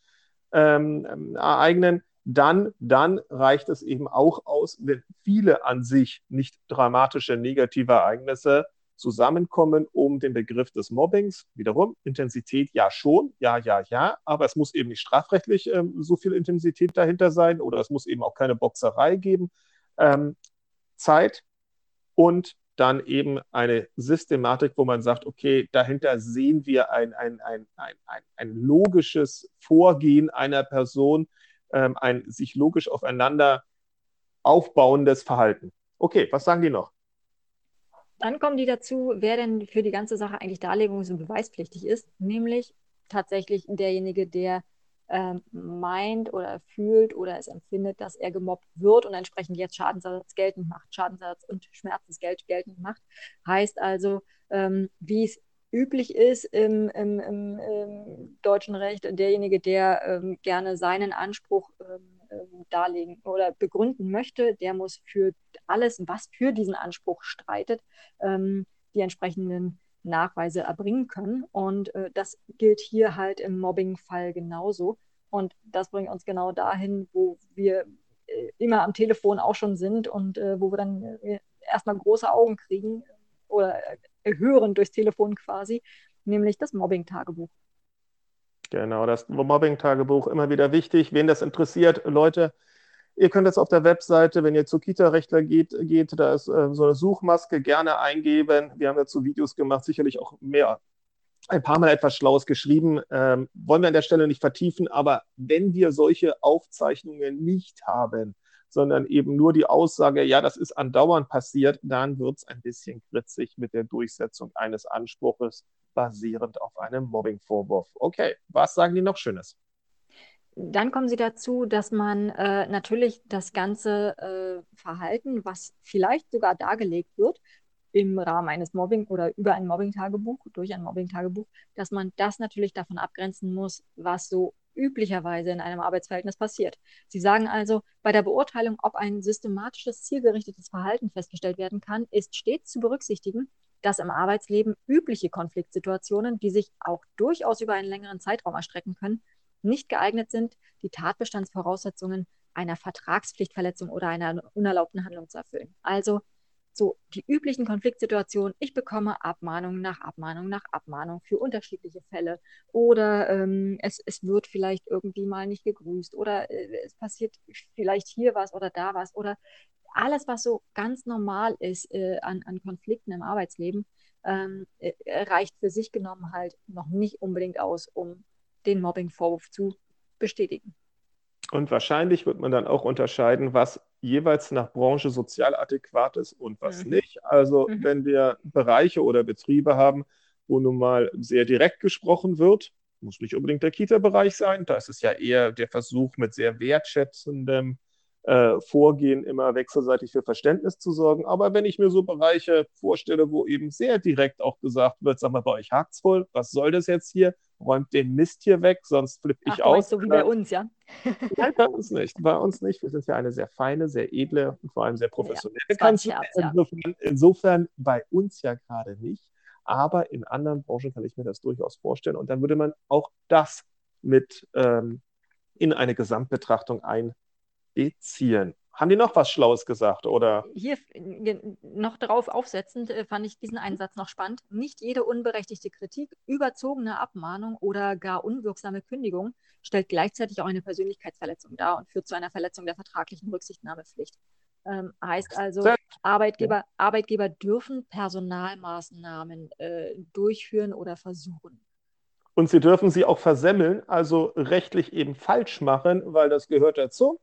ähm, 0.53 1.07
ähm 1.11 1.37
ereignen, 1.37 2.03
dann, 2.24 2.72
dann 2.79 3.20
reicht 3.31 3.68
es 3.68 3.83
eben 3.83 4.07
auch 4.07 4.46
aus, 4.46 4.79
wenn 4.81 5.03
viele 5.22 5.64
an 5.64 5.83
sich 5.83 6.22
nicht 6.29 6.59
dramatische 6.68 7.37
negative 7.37 7.92
Ereignisse 7.92 8.66
zusammenkommen 9.00 9.87
um 9.92 10.20
den 10.20 10.35
Begriff 10.35 10.70
des 10.70 10.90
Mobbings. 10.90 11.46
Wiederum, 11.55 11.96
Intensität 12.05 12.70
ja 12.74 12.90
schon, 12.90 13.33
ja, 13.38 13.57
ja, 13.57 13.83
ja, 13.88 14.18
aber 14.24 14.44
es 14.44 14.57
muss 14.57 14.74
eben 14.74 14.90
nicht 14.90 15.00
strafrechtlich 15.00 15.72
ähm, 15.72 16.03
so 16.03 16.16
viel 16.16 16.33
Intensität 16.33 16.96
dahinter 16.96 17.31
sein 17.31 17.61
oder 17.61 17.81
es 17.81 17.88
muss 17.90 18.07
eben 18.07 18.22
auch 18.22 18.35
keine 18.35 18.55
Boxerei 18.55 19.16
geben. 19.16 19.50
Ähm, 19.96 20.37
Zeit 20.96 21.42
und 22.14 22.57
dann 22.81 23.05
eben 23.05 23.40
eine 23.53 23.88
Systematik, 23.97 24.73
wo 24.77 24.87
man 24.87 25.03
sagt, 25.03 25.27
okay, 25.27 25.69
dahinter 25.71 26.19
sehen 26.19 26.64
wir 26.64 26.90
ein, 26.90 27.12
ein, 27.12 27.38
ein, 27.40 27.66
ein, 27.77 27.95
ein, 28.07 28.23
ein 28.37 28.57
logisches 28.57 29.51
Vorgehen 29.59 30.31
einer 30.31 30.64
Person, 30.64 31.29
ähm, 31.75 31.97
ein 31.99 32.25
sich 32.27 32.55
logisch 32.55 32.88
aufeinander 32.88 33.64
aufbauendes 34.43 35.23
Verhalten. 35.23 35.73
Okay, 35.99 36.29
was 36.33 36.45
sagen 36.45 36.62
die 36.62 36.71
noch? 36.71 36.90
Dann 38.19 38.38
kommen 38.38 38.57
die 38.57 38.66
dazu, 38.66 39.12
wer 39.16 39.37
denn 39.37 39.66
für 39.66 39.83
die 39.83 39.90
ganze 39.90 40.16
Sache 40.16 40.40
eigentlich 40.40 40.61
darlegungs- 40.61 41.11
und 41.11 41.19
beweispflichtig 41.19 41.87
ist, 41.87 42.09
nämlich 42.19 42.75
tatsächlich 43.11 43.66
derjenige, 43.69 44.27
der 44.27 44.62
ähm, 45.11 45.42
meint 45.51 46.33
oder 46.33 46.61
fühlt 46.75 47.14
oder 47.14 47.38
es 47.38 47.49
empfindet, 47.49 48.01
dass 48.01 48.16
er 48.16 48.31
gemobbt 48.31 48.68
wird 48.75 49.07
und 49.07 49.14
entsprechend 49.14 49.57
jetzt 49.57 49.77
Schadensersatz 49.77 50.35
geltend 50.35 50.68
macht, 50.68 50.94
Schadensersatz 50.94 51.44
und 51.44 51.68
Schmerzensgeld 51.73 52.46
geltend 52.46 52.79
macht. 52.79 53.03
Heißt 53.46 53.81
also, 53.81 54.23
ähm, 54.51 54.88
wie 55.01 55.25
es 55.25 55.40
üblich 55.73 56.14
ist 56.14 56.44
im, 56.44 56.88
im, 56.90 57.20
im, 57.20 57.59
im, 57.59 58.38
deutschen 58.42 58.75
Recht, 58.75 59.05
derjenige, 59.05 59.61
der 59.61 60.03
ähm, 60.05 60.38
gerne 60.42 60.77
seinen 60.77 61.12
Anspruch 61.12 61.70
ähm, 61.81 62.20
ähm, 62.31 62.66
darlegen 62.70 63.20
oder 63.25 63.53
begründen 63.53 64.11
möchte, 64.11 64.57
der 64.57 64.75
muss 64.75 65.01
für 65.05 65.33
alles, 65.66 66.01
was 66.07 66.29
für 66.33 66.53
diesen 66.53 66.75
Anspruch 66.75 67.23
streitet, 67.23 67.81
ähm, 68.20 68.66
die 68.94 69.01
entsprechenden 69.01 69.79
Nachweise 70.03 70.61
erbringen 70.61 71.09
können. 71.09 71.45
Und 71.53 71.95
äh, 71.95 72.11
das 72.13 72.39
gilt 72.59 72.81
hier 72.81 73.17
halt 73.17 73.41
im 73.41 73.59
Mobbing-Fall 73.59 74.33
genauso. 74.33 74.99
Und 75.31 75.55
das 75.65 75.91
bringt 75.91 76.11
uns 76.11 76.25
genau 76.25 76.53
dahin, 76.53 77.09
wo 77.13 77.39
wir 77.55 77.85
äh, 78.27 78.51
immer 78.59 78.83
am 78.83 78.95
Telefon 78.95 79.39
auch 79.39 79.55
schon 79.55 79.77
sind 79.77 80.09
und 80.09 80.39
äh, 80.39 80.61
wo 80.61 80.73
wir 80.73 80.79
dann 80.79 81.03
äh, 81.23 81.39
erstmal 81.61 81.97
große 81.97 82.31
Augen 82.31 82.57
kriegen 82.57 83.05
oder 83.49 83.79
äh, 84.25 84.35
hören 84.37 84.75
durchs 84.75 84.91
Telefon 84.91 85.35
quasi, 85.35 85.83
nämlich 86.25 86.59
das 86.59 86.73
Mobbing-Tagebuch. 86.73 87.49
Genau, 88.71 89.07
das 89.07 89.29
Mobbing-Tagebuch 89.29 90.29
immer 90.29 90.49
wieder 90.49 90.73
wichtig. 90.73 91.13
Wen 91.13 91.27
das 91.27 91.43
interessiert, 91.43 92.03
Leute, 92.05 92.55
ihr 93.20 93.28
könnt 93.28 93.46
jetzt 93.46 93.59
auf 93.59 93.68
der 93.68 93.85
Webseite, 93.85 94.42
wenn 94.42 94.54
ihr 94.54 94.64
zu 94.64 94.78
Kita-Rechtler 94.78 95.42
geht, 95.42 95.74
geht, 95.83 96.18
da 96.18 96.33
ist 96.33 96.48
äh, 96.48 96.72
so 96.72 96.85
eine 96.85 96.94
Suchmaske, 96.94 97.61
gerne 97.61 97.98
eingeben. 97.98 98.72
Wir 98.76 98.88
haben 98.88 98.96
dazu 98.96 99.24
Videos 99.24 99.54
gemacht, 99.54 99.85
sicherlich 99.85 100.18
auch 100.18 100.33
mehr, 100.40 100.80
ein 101.48 101.62
paar 101.62 101.78
Mal 101.78 101.90
etwas 101.90 102.16
Schlaues 102.16 102.46
geschrieben. 102.46 103.00
Ähm, 103.11 103.50
wollen 103.52 103.83
wir 103.83 103.88
an 103.88 103.94
der 103.94 104.02
Stelle 104.02 104.26
nicht 104.26 104.40
vertiefen, 104.40 104.88
aber 104.88 105.22
wenn 105.37 105.74
wir 105.74 105.92
solche 105.92 106.42
Aufzeichnungen 106.42 107.44
nicht 107.44 107.83
haben, 107.87 108.35
sondern 108.70 109.04
eben 109.04 109.37
nur 109.37 109.52
die 109.52 109.66
Aussage, 109.66 110.22
ja, 110.22 110.40
das 110.40 110.56
ist 110.56 110.72
andauernd 110.72 111.28
passiert, 111.28 111.78
dann 111.83 112.18
wird 112.18 112.38
es 112.38 112.46
ein 112.46 112.62
bisschen 112.62 113.02
kritzig 113.11 113.59
mit 113.59 113.74
der 113.74 113.85
Durchsetzung 113.85 114.50
eines 114.54 114.87
Anspruches 114.87 115.66
basierend 115.92 116.62
auf 116.62 116.78
einem 116.78 117.04
Mobbing-Vorwurf. 117.04 117.88
Okay, 117.94 118.37
was 118.48 118.74
sagen 118.74 118.94
die 118.94 119.02
noch 119.02 119.18
Schönes? 119.18 119.59
Dann 120.57 120.91
kommen 120.91 121.09
sie 121.09 121.17
dazu, 121.17 121.65
dass 121.65 121.91
man 121.91 122.31
äh, 122.31 122.67
natürlich 122.69 123.23
das 123.27 123.53
ganze 123.53 124.17
äh, 124.19 124.77
Verhalten, 124.77 125.45
was 125.45 125.75
vielleicht 125.83 126.31
sogar 126.31 126.55
dargelegt 126.55 127.17
wird, 127.17 127.41
im 127.93 128.19
Rahmen 128.19 128.49
eines 128.49 128.75
Mobbing 128.75 129.07
oder 129.07 129.37
über 129.37 129.55
ein 129.55 129.67
Mobbing-Tagebuch, 129.67 130.39
durch 130.53 130.75
ein 130.75 130.83
Mobbing-Tagebuch, 130.83 131.47
dass 131.75 131.91
man 131.91 132.13
das 132.17 132.39
natürlich 132.39 132.73
davon 132.73 132.99
abgrenzen 132.99 133.55
muss, 133.55 133.83
was 133.97 134.29
so 134.29 134.55
üblicherweise 134.75 135.51
in 135.51 135.61
einem 135.61 135.81
Arbeitsverhältnis 135.81 136.37
passiert. 136.37 136.79
Sie 137.09 137.21
sagen 137.21 137.49
also, 137.49 137.83
bei 138.03 138.13
der 138.13 138.23
Beurteilung, 138.23 138.77
ob 138.83 138.95
ein 138.95 139.23
systematisches, 139.23 140.03
zielgerichtetes 140.03 140.69
Verhalten 140.69 141.11
festgestellt 141.11 141.59
werden 141.59 141.81
kann, 141.81 142.07
ist 142.11 142.37
stets 142.37 142.71
zu 142.71 142.81
berücksichtigen, 142.81 143.51
dass 143.83 143.99
im 143.99 144.11
Arbeitsleben 144.11 144.75
übliche 144.87 145.31
Konfliktsituationen, 145.31 146.39
die 146.39 146.51
sich 146.51 146.71
auch 146.81 147.03
durchaus 147.17 147.61
über 147.61 147.75
einen 147.75 147.89
längeren 147.89 148.21
Zeitraum 148.21 148.55
erstrecken 148.55 148.95
können, 148.95 149.23
nicht 149.62 149.88
geeignet 149.88 150.31
sind, 150.31 150.57
die 150.83 150.90
Tatbestandsvoraussetzungen 150.90 152.27
einer 152.55 152.77
Vertragspflichtverletzung 152.77 153.88
oder 153.88 154.09
einer 154.09 154.42
unerlaubten 154.55 155.05
Handlung 155.05 155.29
zu 155.29 155.38
erfüllen. 155.38 155.75
Also 155.83 156.20
so 156.73 156.96
die 157.14 157.25
üblichen 157.27 157.66
Konfliktsituationen, 157.66 158.55
ich 158.59 158.75
bekomme 158.75 159.23
Abmahnung 159.25 159.81
nach 159.81 160.01
Abmahnung 160.01 160.49
nach 160.49 160.64
Abmahnung 160.70 161.20
für 161.23 161.38
unterschiedliche 161.38 162.01
Fälle 162.11 162.40
oder 162.68 163.29
ähm, 163.29 163.77
es, 163.81 164.01
es 164.07 164.23
wird 164.23 164.46
vielleicht 164.46 164.87
irgendwie 164.87 165.27
mal 165.27 165.46
nicht 165.46 165.64
gegrüßt 165.64 166.14
oder 166.14 166.51
äh, 166.51 166.68
es 166.85 166.94
passiert 166.94 167.35
vielleicht 167.75 168.09
hier 168.09 168.35
was 168.35 168.55
oder 168.55 168.70
da 168.70 168.94
was 168.94 169.14
oder 169.14 169.37
alles, 169.92 170.29
was 170.29 170.42
so 170.42 170.62
ganz 170.75 171.07
normal 171.07 171.57
ist 171.59 171.92
äh, 171.92 172.18
an, 172.23 172.42
an 172.46 172.61
Konflikten 172.62 173.12
im 173.12 173.23
Arbeitsleben, 173.23 173.87
ähm, 174.25 174.66
äh, 174.79 174.92
reicht 175.25 175.57
für 175.59 175.70
sich 175.70 175.92
genommen 175.92 176.33
halt 176.33 176.57
noch 176.66 176.87
nicht 176.87 177.20
unbedingt 177.20 177.59
aus, 177.59 177.88
um 177.88 178.25
den 178.66 178.81
Mobbing-Vorwurf 178.81 179.51
zu 179.51 179.77
bestätigen. 180.18 180.75
Und 181.53 181.70
wahrscheinlich 181.70 182.27
wird 182.27 182.38
man 182.38 182.53
dann 182.53 182.66
auch 182.66 182.85
unterscheiden, 182.85 183.55
was 183.55 183.81
jeweils 184.01 184.51
nach 184.53 184.73
Branche 184.73 185.11
sozial 185.11 185.57
adäquat 185.57 186.16
ist 186.16 186.33
und 186.33 186.61
was 186.61 186.85
mhm. 186.85 186.90
nicht. 186.92 187.25
Also 187.25 187.66
mhm. 187.68 187.83
wenn 187.83 188.05
wir 188.05 188.38
Bereiche 188.44 189.03
oder 189.03 189.25
Betriebe 189.25 189.77
haben, 189.77 190.05
wo 190.46 190.61
nun 190.61 190.79
mal 190.79 191.11
sehr 191.14 191.44
direkt 191.44 191.81
gesprochen 191.81 192.38
wird, 192.38 192.73
muss 193.01 193.20
nicht 193.20 193.35
unbedingt 193.35 193.62
der 193.62 193.70
Kita-Bereich 193.70 194.37
sein, 194.37 194.66
da 194.66 194.77
ist 194.77 194.88
es 194.88 195.01
ja 195.01 195.12
eher 195.12 195.53
der 195.53 195.68
Versuch 195.68 196.16
mit 196.18 196.35
sehr 196.35 196.61
wertschätzendem 196.61 197.79
äh, 198.25 198.61
Vorgehen, 198.61 199.25
immer 199.25 199.55
wechselseitig 199.55 200.12
für 200.12 200.23
Verständnis 200.23 200.79
zu 200.79 200.92
sorgen. 200.92 201.25
Aber 201.25 201.55
wenn 201.55 201.64
ich 201.64 201.79
mir 201.79 201.90
so 201.90 202.03
Bereiche 202.03 202.66
vorstelle, 202.75 203.31
wo 203.31 203.46
eben 203.46 203.70
sehr 203.70 203.99
direkt 203.99 204.42
auch 204.42 204.61
gesagt 204.61 204.99
wird, 205.01 205.18
sag 205.18 205.33
mal, 205.33 205.40
bei 205.40 205.53
euch 205.53 205.70
hakt's 205.73 206.01
voll, 206.01 206.29
was 206.33 206.51
soll 206.51 206.70
das 206.70 206.87
jetzt 206.87 207.11
hier? 207.11 207.35
Räumt 207.61 207.92
den 207.92 208.14
Mist 208.14 208.42
hier 208.42 208.62
weg, 208.62 208.81
sonst 208.85 209.20
flippe 209.20 209.42
ich 209.46 209.62
Ach, 209.62 209.66
aus. 209.66 209.90
So 209.90 210.01
wie 210.01 210.07
bei 210.07 210.25
uns, 210.25 210.51
ja? 210.51 210.68
Nein, 211.37 211.53
bei 211.57 211.66
uns 211.66 211.90
nicht. 211.90 212.16
Bei 212.20 212.37
uns 212.37 212.62
nicht. 212.62 212.83
Wir 212.83 212.88
sind 212.90 213.07
ja 213.07 213.16
eine 213.16 213.33
sehr 213.33 213.49
feine, 213.49 213.88
sehr 213.88 214.12
edle 214.12 214.59
und 214.62 214.73
vor 214.73 214.87
allem 214.87 214.96
sehr 214.96 215.09
professionelle 215.09 215.61
ja, 215.68 215.77
Kanzlei. 215.77 216.20
Insofern, 216.37 216.96
insofern 217.01 217.68
bei 217.77 218.03
uns 218.11 218.40
ja 218.42 218.55
gerade 218.55 218.96
nicht. 218.96 219.29
Aber 219.64 220.11
in 220.11 220.25
anderen 220.25 220.62
Branchen 220.62 220.92
kann 220.92 221.05
ich 221.05 221.16
mir 221.16 221.25
das 221.25 221.40
durchaus 221.40 221.77
vorstellen. 221.77 222.16
Und 222.16 222.31
dann 222.31 222.40
würde 222.40 222.57
man 222.57 222.73
auch 222.88 223.11
das 223.29 223.64
mit 224.01 224.49
ähm, 224.55 225.03
in 225.55 225.73
eine 225.73 225.94
Gesamtbetrachtung 225.94 226.83
ein, 226.83 227.12
beziehen. 227.75 228.55
Haben 228.81 228.88
die 228.88 228.97
noch 228.97 229.14
was 229.14 229.31
Schlaues 229.31 229.66
gesagt, 229.66 230.07
oder? 230.07 230.47
Hier 230.55 230.79
noch 231.61 231.99
darauf 231.99 232.29
aufsetzend 232.29 232.88
äh, 232.88 233.05
fand 233.05 233.27
ich 233.27 233.38
diesen 233.38 233.59
Einsatz 233.59 233.95
noch 233.95 234.09
spannend. 234.09 234.40
Nicht 234.49 234.81
jede 234.81 235.05
unberechtigte 235.05 235.69
Kritik, 235.69 236.16
überzogene 236.25 236.99
Abmahnung 236.99 237.59
oder 237.61 237.95
gar 237.95 238.25
unwirksame 238.25 238.81
Kündigung 238.81 239.35
stellt 239.61 239.90
gleichzeitig 239.90 240.40
auch 240.40 240.47
eine 240.47 240.62
Persönlichkeitsverletzung 240.62 241.59
dar 241.59 241.77
und 241.77 241.90
führt 241.90 242.09
zu 242.09 242.14
einer 242.14 242.31
Verletzung 242.31 242.64
der 242.64 242.75
vertraglichen 242.75 243.29
Rücksichtnahmepflicht. 243.29 244.14
Ähm, 244.64 244.95
heißt 245.05 245.37
also, 245.37 245.62
Arbeitgeber, 246.01 246.64
Arbeitgeber 246.79 247.29
dürfen 247.29 247.85
Personalmaßnahmen 247.90 249.51
äh, 249.59 249.95
durchführen 250.14 250.73
oder 250.73 250.97
versuchen. 250.97 251.61
Und 252.33 252.49
sie 252.49 252.61
dürfen 252.61 252.90
sie 252.90 253.05
auch 253.05 253.19
versemmeln, 253.19 253.83
also 253.88 254.33
rechtlich 254.37 254.95
eben 254.95 255.14
falsch 255.14 255.61
machen, 255.61 256.01
weil 256.07 256.31
das 256.31 256.49
gehört 256.49 256.79
dazu 256.79 257.21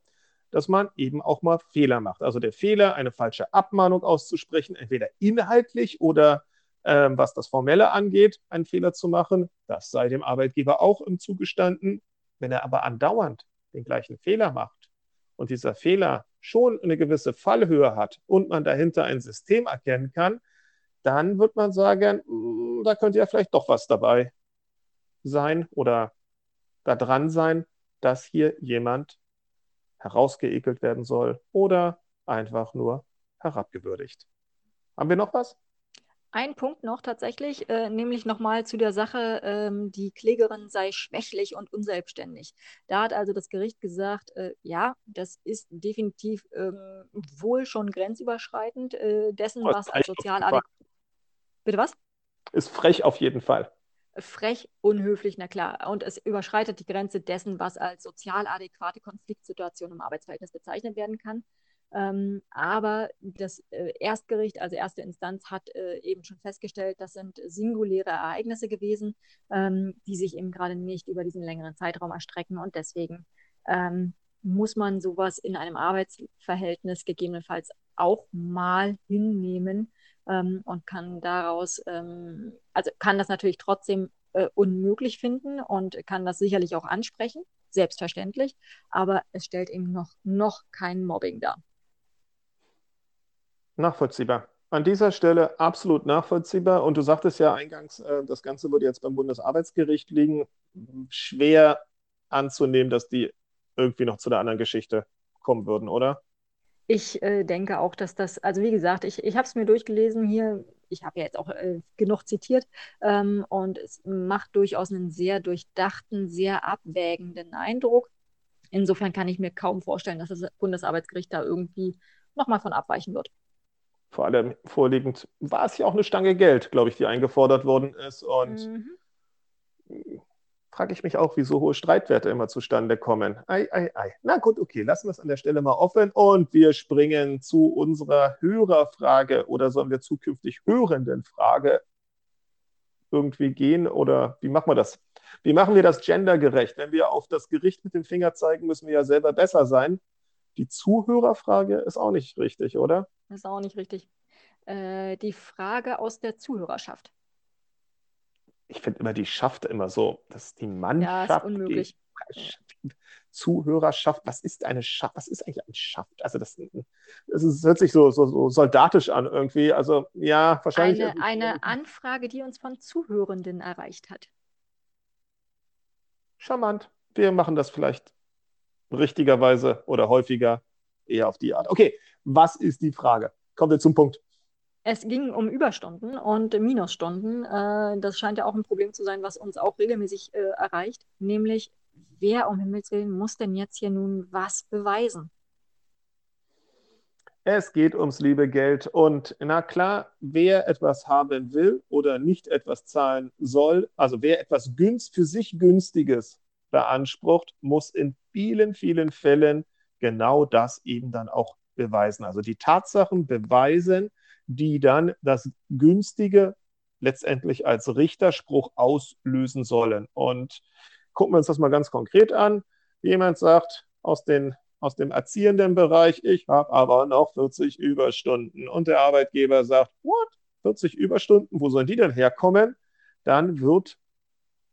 dass 0.52 0.68
man 0.68 0.90
eben 0.96 1.22
auch 1.22 1.42
mal 1.42 1.60
Fehler 1.72 2.00
macht. 2.00 2.22
Also 2.22 2.40
der 2.40 2.54
Fehler, 2.54 2.96
eine 2.96 3.12
falsche 3.12 3.54
Abmahnung 3.54 4.04
auszusprechen, 4.04 4.76
entweder 4.76 5.08
inhaltlich 5.20 6.02
oder 6.02 6.44
ähm, 6.84 7.18
was 7.18 7.34
das 7.34 7.48
Formelle 7.48 7.92
angeht, 7.92 8.40
einen 8.50 8.66
Fehler 8.66 8.94
zu 8.94 9.10
machen, 9.10 9.50
das 9.68 9.92
sei 9.92 10.08
dem 10.08 10.24
Arbeitgeber 10.24 10.82
auch 10.82 11.02
im 11.02 11.20
zugestanden. 11.20 12.02
Wenn 12.40 12.52
er 12.52 12.64
aber 12.64 12.84
andauernd 12.84 13.46
den 13.74 13.84
gleichen 13.84 14.18
Fehler 14.18 14.52
macht 14.52 14.90
und 15.36 15.50
dieser 15.50 15.76
Fehler 15.76 16.26
schon 16.40 16.80
eine 16.82 16.98
gewisse 16.98 17.34
Fallhöhe 17.34 17.96
hat 17.96 18.20
und 18.26 18.48
man 18.50 18.64
dahinter 18.64 19.04
ein 19.04 19.20
System 19.20 19.66
erkennen 19.66 20.12
kann, 20.14 20.40
dann 21.04 21.40
wird 21.40 21.56
man 21.56 21.72
sagen, 21.72 22.22
hm, 22.26 22.84
da 22.86 22.96
könnte 22.96 23.20
ja 23.20 23.26
vielleicht 23.26 23.54
doch 23.54 23.68
was 23.68 23.88
dabei 23.88 24.32
sein 25.24 25.68
oder 25.72 26.14
da 26.84 26.96
dran 26.96 27.30
sein, 27.30 27.66
dass 28.00 28.24
hier 28.24 28.56
jemand 28.62 29.20
herausgeekelt 30.00 30.82
werden 30.82 31.04
soll 31.04 31.42
oder 31.52 32.02
einfach 32.26 32.74
nur 32.74 33.06
herabgewürdigt. 33.40 34.28
Haben 34.98 35.10
wir 35.10 35.16
noch 35.16 35.34
was? 35.34 35.58
Ein 36.32 36.56
Punkt 36.56 36.84
noch 36.84 37.02
tatsächlich, 37.02 37.70
äh, 37.70 37.90
nämlich 37.90 38.26
nochmal 38.26 38.66
zu 38.66 38.78
der 38.78 38.92
Sache, 38.92 39.40
ähm, 39.44 39.92
die 39.92 40.12
Klägerin 40.12 40.70
sei 40.70 40.92
schwächlich 40.92 41.56
und 41.56 41.72
unselbstständig. 41.72 42.54
Da 42.88 43.04
hat 43.04 43.14
also 43.14 43.34
das 43.34 43.50
Gericht 43.50 43.80
gesagt, 43.80 44.36
äh, 44.36 44.52
ja, 44.62 44.96
das 45.06 45.40
ist 45.46 45.68
definitiv 45.70 46.44
ähm, 46.54 46.78
wohl 47.40 47.66
schon 47.66 47.90
grenzüberschreitend 47.90 48.94
äh, 48.96 49.34
dessen, 49.34 49.64
Oh, 49.64 49.72
was 49.72 49.90
als 49.90 50.06
sozial 50.06 50.44
adäquat. 50.44 50.66
Bitte 51.64 51.78
was? 51.78 51.94
Ist 52.52 52.70
frech 52.70 53.04
auf 53.04 53.18
jeden 53.18 53.42
Fall. 53.42 53.72
Frech, 54.20 54.70
unhöflich, 54.82 55.38
na 55.38 55.48
klar. 55.48 55.90
Und 55.90 56.04
es 56.04 56.18
überschreitet 56.18 56.80
die 56.80 56.86
Grenze 56.86 57.22
dessen, 57.22 57.60
was 57.60 57.78
als 57.78 58.04
sozial 58.04 58.48
adäquate 58.48 59.00
Konfliktsituation 59.00 59.92
im 59.92 60.02
Arbeitsverhältnis 60.02 60.52
bezeichnet 60.52 60.96
werden 60.96 61.18
kann. 61.18 61.44
Ähm, 61.94 62.42
aber 62.50 63.10
das 63.22 63.64
äh, 63.70 63.94
Erstgericht, 64.00 64.60
also 64.62 64.76
erste 64.76 65.02
Instanz, 65.02 65.46
hat 65.50 65.70
äh, 65.74 66.00
eben 66.02 66.24
schon 66.24 66.38
festgestellt, 66.40 67.00
das 67.00 67.14
sind 67.14 67.40
singuläre 67.48 68.10
Ereignisse 68.10 68.68
gewesen, 68.68 69.16
ähm, 69.50 69.94
die 70.06 70.18
sich 70.18 70.36
eben 70.38 70.52
gerade 70.52 70.76
nicht 70.76 71.08
über 71.08 71.24
diesen 71.24 71.44
längeren 71.44 71.76
Zeitraum 71.76 72.12
erstrecken. 72.12 72.58
Und 72.58 72.76
deswegen 72.76 73.26
ähm, 73.68 74.14
muss 74.42 74.76
man 74.76 75.00
sowas 75.00 75.38
in 75.38 75.56
einem 75.56 75.78
Arbeitsverhältnis 75.78 77.06
gegebenenfalls 77.06 77.70
auch 77.96 78.28
mal 78.32 78.98
hinnehmen 79.08 79.92
ähm, 80.28 80.62
und 80.66 80.86
kann 80.86 81.22
daraus, 81.22 81.82
ähm, 81.88 82.54
also 82.74 82.92
kann 83.00 83.18
das 83.18 83.28
natürlich 83.28 83.58
trotzdem 83.58 84.10
äh, 84.34 84.50
unmöglich 84.54 85.20
finden 85.20 85.60
und 85.60 85.98
kann 86.06 86.26
das 86.26 86.38
sicherlich 86.38 86.76
auch 86.76 86.86
ansprechen, 86.86 87.44
selbstverständlich, 87.70 88.56
aber 88.90 89.24
es 89.32 89.46
stellt 89.46 89.70
eben 89.70 89.92
noch, 89.92 90.12
noch 90.24 90.64
kein 90.72 91.06
Mobbing 91.06 91.40
dar. 91.40 91.58
Nachvollziehbar. 93.76 94.48
An 94.70 94.84
dieser 94.84 95.12
Stelle 95.12 95.58
absolut 95.60 96.06
nachvollziehbar. 96.06 96.84
Und 96.84 96.98
du 96.98 97.02
sagtest 97.02 97.40
ja 97.40 97.54
eingangs, 97.54 98.00
äh, 98.00 98.26
das 98.26 98.44
Ganze 98.44 98.70
würde 98.72 98.86
jetzt 98.86 99.02
beim 99.02 99.16
Bundesarbeitsgericht 99.16 100.10
liegen. 100.10 100.46
Schwer 101.10 101.80
anzunehmen, 102.30 102.90
dass 102.90 103.08
die 103.08 103.34
irgendwie 103.78 104.06
noch 104.06 104.18
zu 104.18 104.30
der 104.30 104.40
anderen 104.40 104.58
Geschichte 104.58 105.06
kommen 105.42 105.66
würden, 105.66 105.88
oder? 105.88 106.22
Ich 106.88 107.22
äh, 107.22 107.44
denke 107.44 107.80
auch, 107.80 107.96
dass 107.96 108.16
das, 108.16 108.40
also 108.40 108.62
wie 108.62 108.72
gesagt, 108.72 109.04
ich, 109.04 109.24
ich 109.24 109.36
habe 109.36 109.46
es 109.46 109.56
mir 109.56 109.66
durchgelesen 109.66 110.26
hier, 110.26 110.64
ich 110.90 111.04
habe 111.04 111.20
ja 111.20 111.26
jetzt 111.26 111.38
auch 111.38 111.50
äh, 111.50 111.82
genug 111.98 112.24
zitiert 112.24 112.66
ähm, 113.02 113.46
und 113.50 113.78
es 113.78 114.02
macht 114.06 114.56
durchaus 114.56 114.92
einen 114.92 115.12
sehr 115.12 115.42
durchdachten, 115.42 116.30
sehr 116.30 116.66
abwägenden 116.66 117.54
Eindruck. 117.54 118.10
Insofern 118.72 119.12
kann 119.12 119.28
ich 119.28 119.38
mir 119.38 119.52
kaum 119.52 119.82
vorstellen, 119.82 120.20
dass 120.20 120.30
das 120.30 120.42
Bundesarbeitsgericht 120.60 121.32
da 121.34 121.44
irgendwie 121.44 121.98
nochmal 122.36 122.62
von 122.62 122.72
abweichen 122.72 123.14
wird. 123.14 123.30
Vor 124.10 124.26
allem 124.26 124.56
vorliegend 124.64 125.28
war 125.42 125.66
es 125.66 125.78
ja 125.78 125.86
auch 125.86 125.94
eine 125.94 126.04
Stange 126.04 126.36
Geld, 126.36 126.72
glaube 126.72 126.90
ich, 126.90 126.96
die 126.96 127.06
eingefordert 127.06 127.66
worden 127.66 127.94
ist. 127.96 128.24
Und 128.24 128.70
Mhm. 128.70 128.98
Frage 130.78 130.94
ich 130.94 131.02
mich 131.02 131.18
auch, 131.18 131.38
wie 131.38 131.44
so 131.44 131.60
hohe 131.60 131.74
Streitwerte 131.74 132.30
immer 132.30 132.48
zustande 132.48 132.98
kommen. 132.98 133.36
Ei, 133.48 133.68
ei, 133.72 133.90
ei. 133.96 134.14
Na 134.22 134.38
gut, 134.38 134.60
okay, 134.60 134.84
lassen 134.84 135.08
wir 135.08 135.12
es 135.12 135.20
an 135.20 135.28
der 135.28 135.38
Stelle 135.38 135.64
mal 135.64 135.72
offen 135.72 136.12
und 136.12 136.54
wir 136.54 136.72
springen 136.74 137.42
zu 137.42 137.74
unserer 137.74 138.38
Hörerfrage 138.42 139.48
oder 139.48 139.72
sollen 139.72 139.90
wir 139.90 140.02
zukünftig 140.02 140.62
hörenden 140.68 141.24
Frage 141.24 141.82
irgendwie 143.10 143.56
gehen 143.56 143.88
oder 143.88 144.38
wie 144.40 144.50
machen 144.50 144.70
wir 144.70 144.76
das? 144.76 145.00
Wie 145.42 145.54
machen 145.54 145.74
wir 145.74 145.82
das 145.82 146.00
gendergerecht? 146.00 146.78
Wenn 146.78 146.92
wir 146.92 147.12
auf 147.12 147.28
das 147.28 147.50
Gericht 147.50 147.84
mit 147.84 147.96
dem 147.96 148.04
Finger 148.04 148.36
zeigen, 148.36 148.68
müssen 148.68 148.86
wir 148.86 148.94
ja 148.94 149.04
selber 149.04 149.34
besser 149.34 149.66
sein. 149.66 150.00
Die 150.58 150.68
Zuhörerfrage 150.68 151.78
ist 151.80 151.98
auch 151.98 152.12
nicht 152.12 152.38
richtig, 152.38 152.78
oder? 152.78 153.08
Ist 153.30 153.48
auch 153.48 153.62
nicht 153.62 153.78
richtig. 153.78 154.08
Äh, 154.68 155.18
die 155.18 155.34
Frage 155.34 155.98
aus 155.98 156.20
der 156.20 156.38
Zuhörerschaft. 156.38 157.12
Ich 158.68 158.82
finde 158.82 159.00
immer 159.00 159.14
die 159.14 159.26
Schaft 159.26 159.66
immer 159.66 159.90
so, 159.90 160.24
das 160.30 160.48
ist 160.48 160.62
die 160.62 160.66
Ja, 160.66 160.72
ist 160.74 160.80
Mannschaft 160.80 161.46
unmöglich. 161.46 161.98
gegen 162.84 162.94
Zuhörerschaft. 163.32 164.22
Was 164.26 164.42
ist 164.42 164.66
eine 164.66 164.82
Schaft? 164.84 165.16
Was 165.16 165.28
ist 165.28 165.48
eigentlich 165.48 165.66
ein 165.68 165.74
Schaft? 165.74 166.24
Also 166.24 166.38
das, 166.40 166.60
das 167.28 167.44
ist, 167.44 167.64
hört 167.64 167.78
sich 167.78 167.92
so, 167.92 168.12
so, 168.12 168.26
so 168.26 168.50
soldatisch 168.50 169.10
an 169.10 169.26
irgendwie. 169.26 169.72
Also 169.72 170.08
ja, 170.14 170.60
wahrscheinlich. 170.64 171.04
Eine, 171.04 171.24
eine 171.24 171.64
Anfrage, 171.64 172.28
die 172.28 172.42
uns 172.42 172.58
von 172.58 172.80
Zuhörenden 172.80 173.62
erreicht 173.62 174.10
hat. 174.10 174.28
Charmant. 176.38 176.90
Wir 177.16 177.32
machen 177.32 177.56
das 177.56 177.70
vielleicht 177.70 178.14
richtigerweise 178.92 179.84
oder 179.86 180.10
häufiger 180.10 180.62
eher 181.06 181.28
auf 181.28 181.38
die 181.38 181.54
Art. 181.54 181.70
Okay, 181.70 181.98
was 182.24 182.56
ist 182.56 182.82
die 182.82 182.92
Frage? 182.92 183.32
Kommen 183.56 183.72
wir 183.72 183.80
zum 183.80 183.96
Punkt. 183.96 184.20
Es 184.90 185.02
ging 185.02 185.32
um 185.32 185.50
Überstunden 185.50 186.18
und 186.18 186.58
Minusstunden. 186.58 187.44
Äh, 187.44 188.00
das 188.00 188.18
scheint 188.18 188.38
ja 188.38 188.46
auch 188.46 188.56
ein 188.56 188.64
Problem 188.64 188.94
zu 188.94 189.04
sein, 189.04 189.22
was 189.22 189.36
uns 189.36 189.58
auch 189.58 189.78
regelmäßig 189.78 190.30
äh, 190.32 190.40
erreicht. 190.58 191.06
Nämlich, 191.20 191.74
wer 192.22 192.50
um 192.50 192.58
Himmels 192.58 192.90
Willen 192.92 193.12
muss 193.12 193.36
denn 193.36 193.58
jetzt 193.58 193.80
hier 193.80 193.90
nun 193.90 194.30
was 194.32 194.64
beweisen? 194.70 195.30
Es 197.44 197.74
geht 197.74 197.96
ums 197.96 198.22
liebe 198.22 198.48
Geld 198.48 198.88
und 198.88 199.36
na 199.42 199.62
klar, 199.62 200.14
wer 200.22 200.70
etwas 200.70 201.06
haben 201.06 201.52
will 201.52 201.84
oder 201.90 202.18
nicht 202.18 202.48
etwas 202.48 202.86
zahlen 202.86 203.34
soll, 203.40 203.90
also 203.98 204.22
wer 204.22 204.40
etwas 204.40 204.74
günst, 204.78 205.14
für 205.14 205.26
sich 205.26 205.60
günstiges 205.60 206.40
beansprucht, 206.72 207.54
muss 207.60 207.90
in 207.90 208.16
vielen, 208.32 208.74
vielen 208.74 209.12
Fällen 209.12 209.66
genau 210.00 210.46
das 210.46 210.80
eben 210.86 211.12
dann 211.12 211.28
auch 211.28 211.58
beweisen. 211.76 212.24
Also 212.24 212.40
die 212.40 212.56
Tatsachen 212.56 213.28
beweisen, 213.28 214.12
die 214.48 214.80
dann 214.80 215.14
das 215.22 215.50
günstige 215.70 216.56
letztendlich 217.00 217.68
als 217.68 217.96
Richterspruch 217.96 218.72
auslösen 218.76 219.64
sollen. 219.64 220.08
Und 220.14 220.62
gucken 221.14 221.34
wir 221.34 221.38
uns 221.38 221.48
das 221.48 221.60
mal 221.60 221.70
ganz 221.70 221.92
konkret 221.92 222.34
an. 222.34 222.64
Jemand 223.02 223.38
sagt 223.38 223.86
aus 224.02 224.26
den 224.26 224.56
aus 224.80 224.96
dem 224.96 225.12
erziehenden 225.12 225.76
Bereich, 225.76 226.24
ich 226.24 226.48
habe 226.48 226.72
aber 226.72 227.06
noch 227.06 227.34
40 227.34 227.80
Überstunden. 227.80 228.68
Und 228.68 228.88
der 228.88 229.00
Arbeitgeber 229.00 229.66
sagt, 229.66 229.92
what? 230.04 230.28
40 230.62 230.96
Überstunden, 230.96 231.60
wo 231.60 231.70
sollen 231.70 231.88
die 231.88 231.96
denn 231.96 232.12
herkommen? 232.12 232.76
Dann 233.24 233.60
wird 233.60 233.98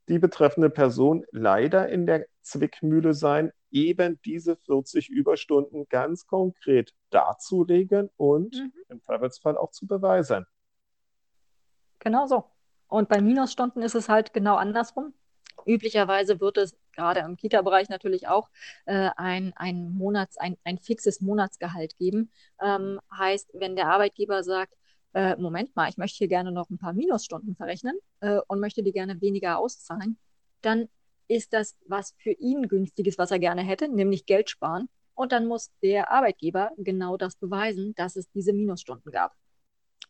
die 0.08 0.18
betreffende 0.18 0.70
Person 0.70 1.24
leider 1.30 1.88
in 1.88 2.06
der 2.06 2.26
Zwickmühle 2.42 3.14
sein, 3.14 3.52
eben 3.74 4.20
diese 4.24 4.56
40 4.56 5.10
Überstunden 5.10 5.86
ganz 5.88 6.26
konkret 6.26 6.94
darzulegen 7.10 8.08
und 8.16 8.54
Mhm. 8.54 8.72
im 8.88 9.02
Zweifelsfall 9.02 9.58
auch 9.58 9.72
zu 9.72 9.86
beweisen. 9.86 10.46
Genau 11.98 12.26
so. 12.26 12.44
Und 12.88 13.08
bei 13.08 13.20
Minusstunden 13.20 13.82
ist 13.82 13.94
es 13.94 14.08
halt 14.08 14.32
genau 14.32 14.56
andersrum. 14.56 15.14
Üblicherweise 15.66 16.40
wird 16.40 16.58
es 16.58 16.76
gerade 16.92 17.20
im 17.20 17.36
Kita-Bereich 17.36 17.88
natürlich 17.88 18.28
auch 18.28 18.50
äh, 18.86 19.10
ein, 19.16 19.52
ein, 19.56 19.90
Monats, 19.90 20.36
ein, 20.36 20.56
ein 20.64 20.78
fixes 20.78 21.20
Monatsgehalt 21.20 21.96
geben. 21.96 22.30
Ähm, 22.60 23.00
heißt, 23.16 23.50
wenn 23.54 23.74
der 23.74 23.88
Arbeitgeber 23.88 24.44
sagt, 24.44 24.74
äh, 25.14 25.36
Moment 25.36 25.74
mal, 25.74 25.88
ich 25.88 25.96
möchte 25.96 26.18
hier 26.18 26.28
gerne 26.28 26.52
noch 26.52 26.70
ein 26.70 26.78
paar 26.78 26.92
Minusstunden 26.92 27.56
verrechnen 27.56 27.98
äh, 28.20 28.40
und 28.46 28.60
möchte 28.60 28.82
die 28.82 28.92
gerne 28.92 29.20
weniger 29.20 29.58
auszahlen, 29.58 30.18
dann 30.60 30.88
ist 31.28 31.52
das 31.52 31.76
was 31.86 32.14
für 32.18 32.32
ihn 32.32 32.68
günstiges, 32.68 33.18
was 33.18 33.30
er 33.30 33.38
gerne 33.38 33.62
hätte, 33.62 33.88
nämlich 33.88 34.26
Geld 34.26 34.50
sparen. 34.50 34.88
Und 35.14 35.32
dann 35.32 35.46
muss 35.46 35.70
der 35.82 36.10
Arbeitgeber 36.10 36.72
genau 36.76 37.16
das 37.16 37.36
beweisen, 37.36 37.94
dass 37.94 38.16
es 38.16 38.30
diese 38.30 38.52
Minusstunden 38.52 39.12
gab. 39.12 39.32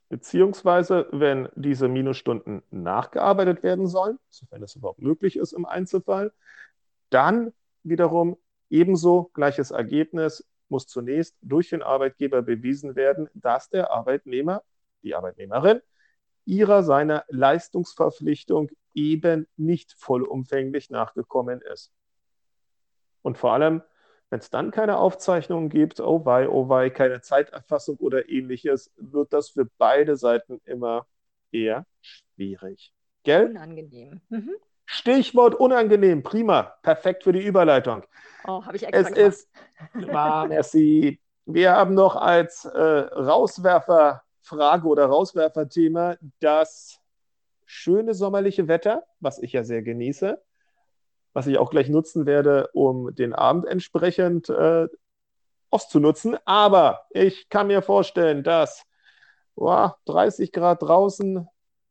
Beziehungsweise, 0.08 1.08
wenn 1.12 1.48
diese 1.54 1.88
Minusstunden 1.88 2.62
nachgearbeitet 2.70 3.62
werden 3.62 3.86
sollen, 3.86 4.18
sofern 4.28 4.60
das 4.60 4.76
überhaupt 4.76 5.00
möglich 5.00 5.36
ist 5.36 5.52
im 5.52 5.66
Einzelfall, 5.66 6.32
dann 7.10 7.52
wiederum 7.82 8.36
ebenso 8.70 9.30
gleiches 9.34 9.70
Ergebnis 9.70 10.46
muss 10.68 10.86
zunächst 10.86 11.36
durch 11.42 11.70
den 11.70 11.82
Arbeitgeber 11.82 12.42
bewiesen 12.42 12.96
werden, 12.96 13.28
dass 13.34 13.68
der 13.70 13.90
Arbeitnehmer, 13.90 14.62
die 15.02 15.14
Arbeitnehmerin, 15.14 15.80
ihrer 16.46 16.82
seiner 16.82 17.24
Leistungsverpflichtung 17.28 18.70
eben 18.94 19.46
nicht 19.56 19.92
vollumfänglich 19.96 20.90
nachgekommen 20.90 21.60
ist. 21.60 21.92
Und 23.22 23.38
vor 23.38 23.52
allem, 23.52 23.82
wenn 24.30 24.40
es 24.40 24.50
dann 24.50 24.70
keine 24.70 24.98
Aufzeichnungen 24.98 25.68
gibt, 25.68 26.00
oh 26.00 26.24
wei, 26.24 26.48
oh 26.48 26.68
wei, 26.68 26.90
keine 26.90 27.20
Zeiterfassung 27.20 27.96
oder 27.98 28.28
ähnliches, 28.28 28.92
wird 28.96 29.32
das 29.32 29.50
für 29.50 29.66
beide 29.78 30.16
Seiten 30.16 30.60
immer 30.64 31.06
eher 31.50 31.86
schwierig. 32.00 32.92
Gell? 33.22 33.46
Unangenehm. 33.50 34.20
Mhm. 34.28 34.54
Stichwort 34.86 35.54
unangenehm, 35.54 36.22
prima, 36.22 36.74
perfekt 36.82 37.24
für 37.24 37.32
die 37.32 37.44
Überleitung. 37.44 38.04
Oh, 38.46 38.64
habe 38.64 38.76
ich 38.76 38.82
extra 38.82 39.00
Es 39.00 39.14
gemacht. 39.14 39.18
ist, 39.18 39.48
ah, 40.12 40.46
merci. 40.46 41.20
Wir 41.46 41.72
haben 41.72 41.94
noch 41.94 42.16
als 42.16 42.64
äh, 42.66 43.06
Rauswerferfrage 44.44 44.86
oder 44.86 45.06
Rauswerferthema 45.06 46.16
das 46.40 47.00
schöne 47.64 48.14
sommerliche 48.14 48.68
Wetter, 48.68 49.04
was 49.20 49.38
ich 49.38 49.52
ja 49.52 49.64
sehr 49.64 49.82
genieße, 49.82 50.42
was 51.32 51.46
ich 51.46 51.58
auch 51.58 51.70
gleich 51.70 51.88
nutzen 51.88 52.26
werde, 52.26 52.68
um 52.72 53.14
den 53.14 53.32
Abend 53.32 53.66
entsprechend 53.66 54.48
äh, 54.48 54.88
auszunutzen. 55.70 56.36
Aber 56.44 57.06
ich 57.10 57.48
kann 57.48 57.68
mir 57.68 57.82
vorstellen, 57.82 58.42
dass 58.42 58.84
oh, 59.54 59.88
30 60.06 60.52
Grad 60.52 60.82
draußen, 60.82 61.48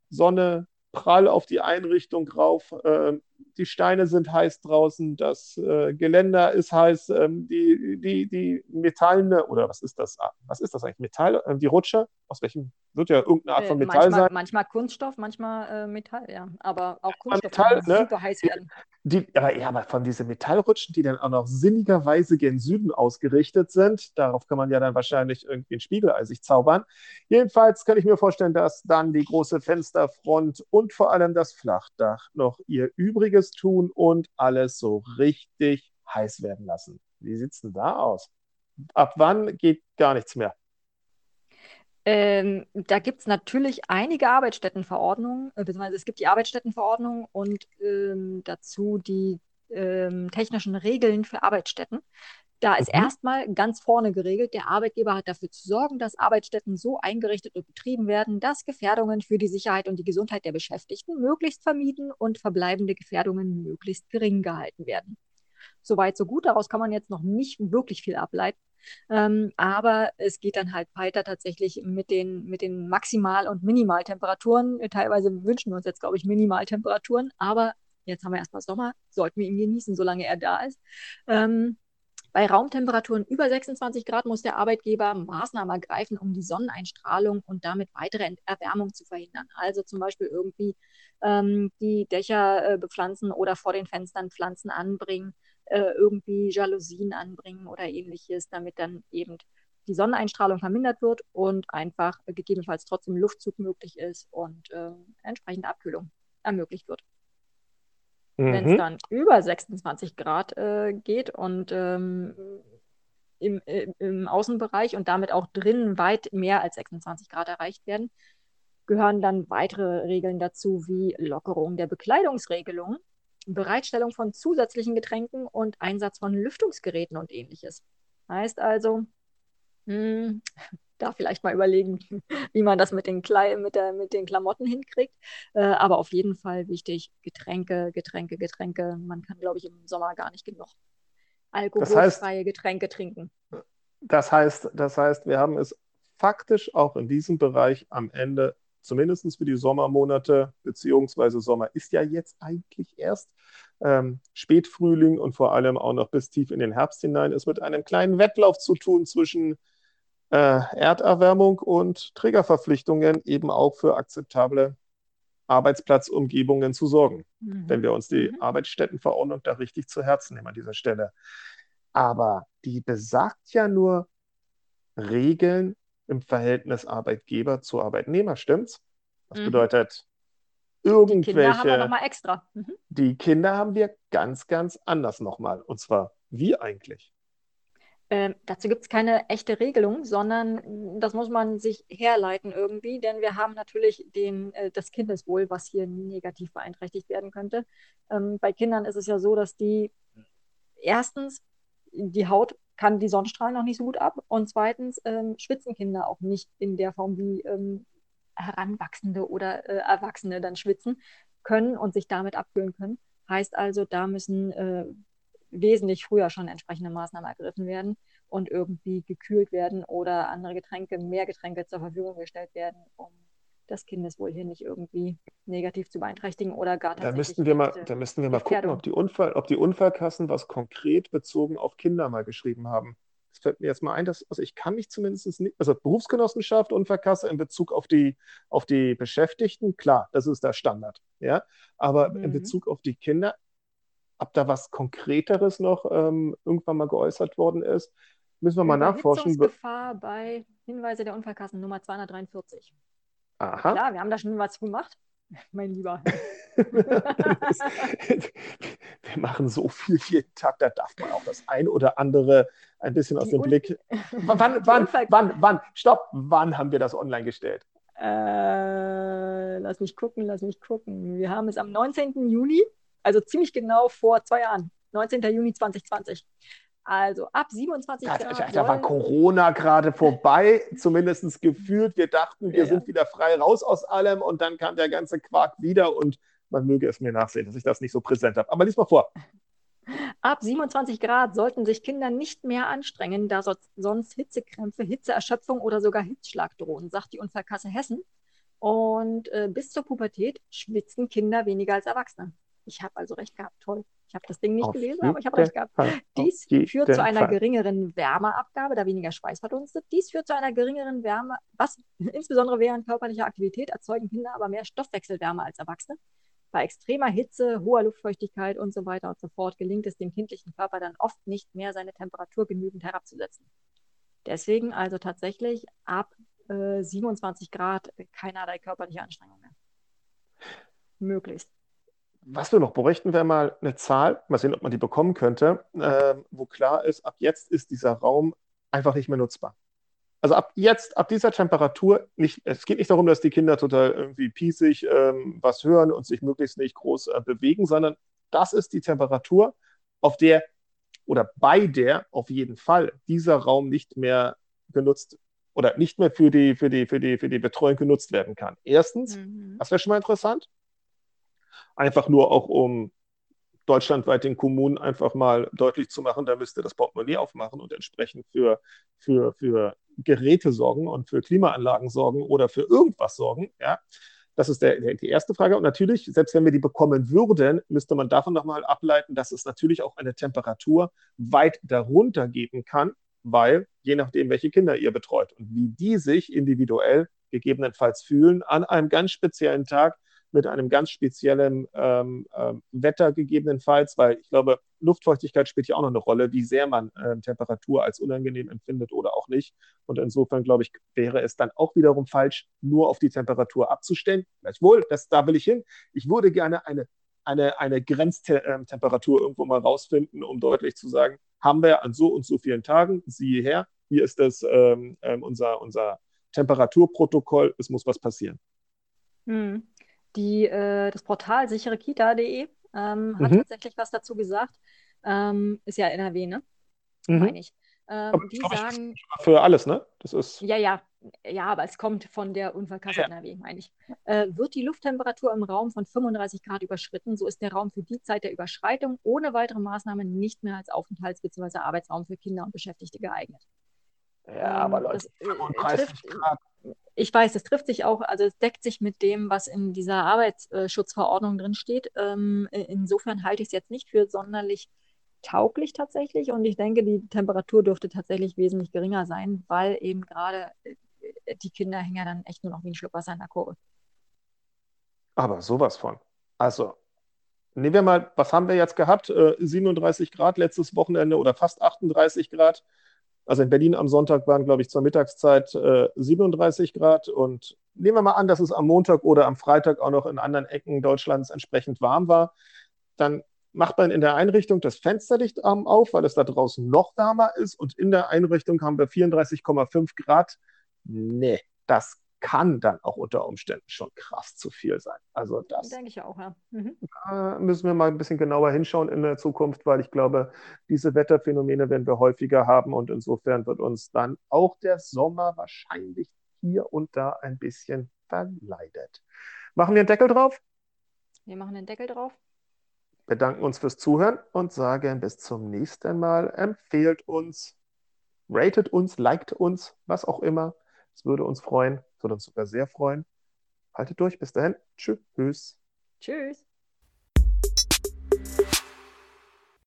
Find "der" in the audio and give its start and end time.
54.53-54.69, 60.45-60.53, 84.41-84.57, 121.77-121.87, 133.75-133.93, 206.77-206.93, 240.43-240.53, 251.03-251.15, 284.75-284.89, 350.15-350.43, 351.67-352.05, 374.61-374.95, 432.33-432.55, 437.41-437.51, 438.23-438.31, 463.19-463.27, 484.01-484.15, 487.91-488.09, 499.01-499.17, 504.59-504.79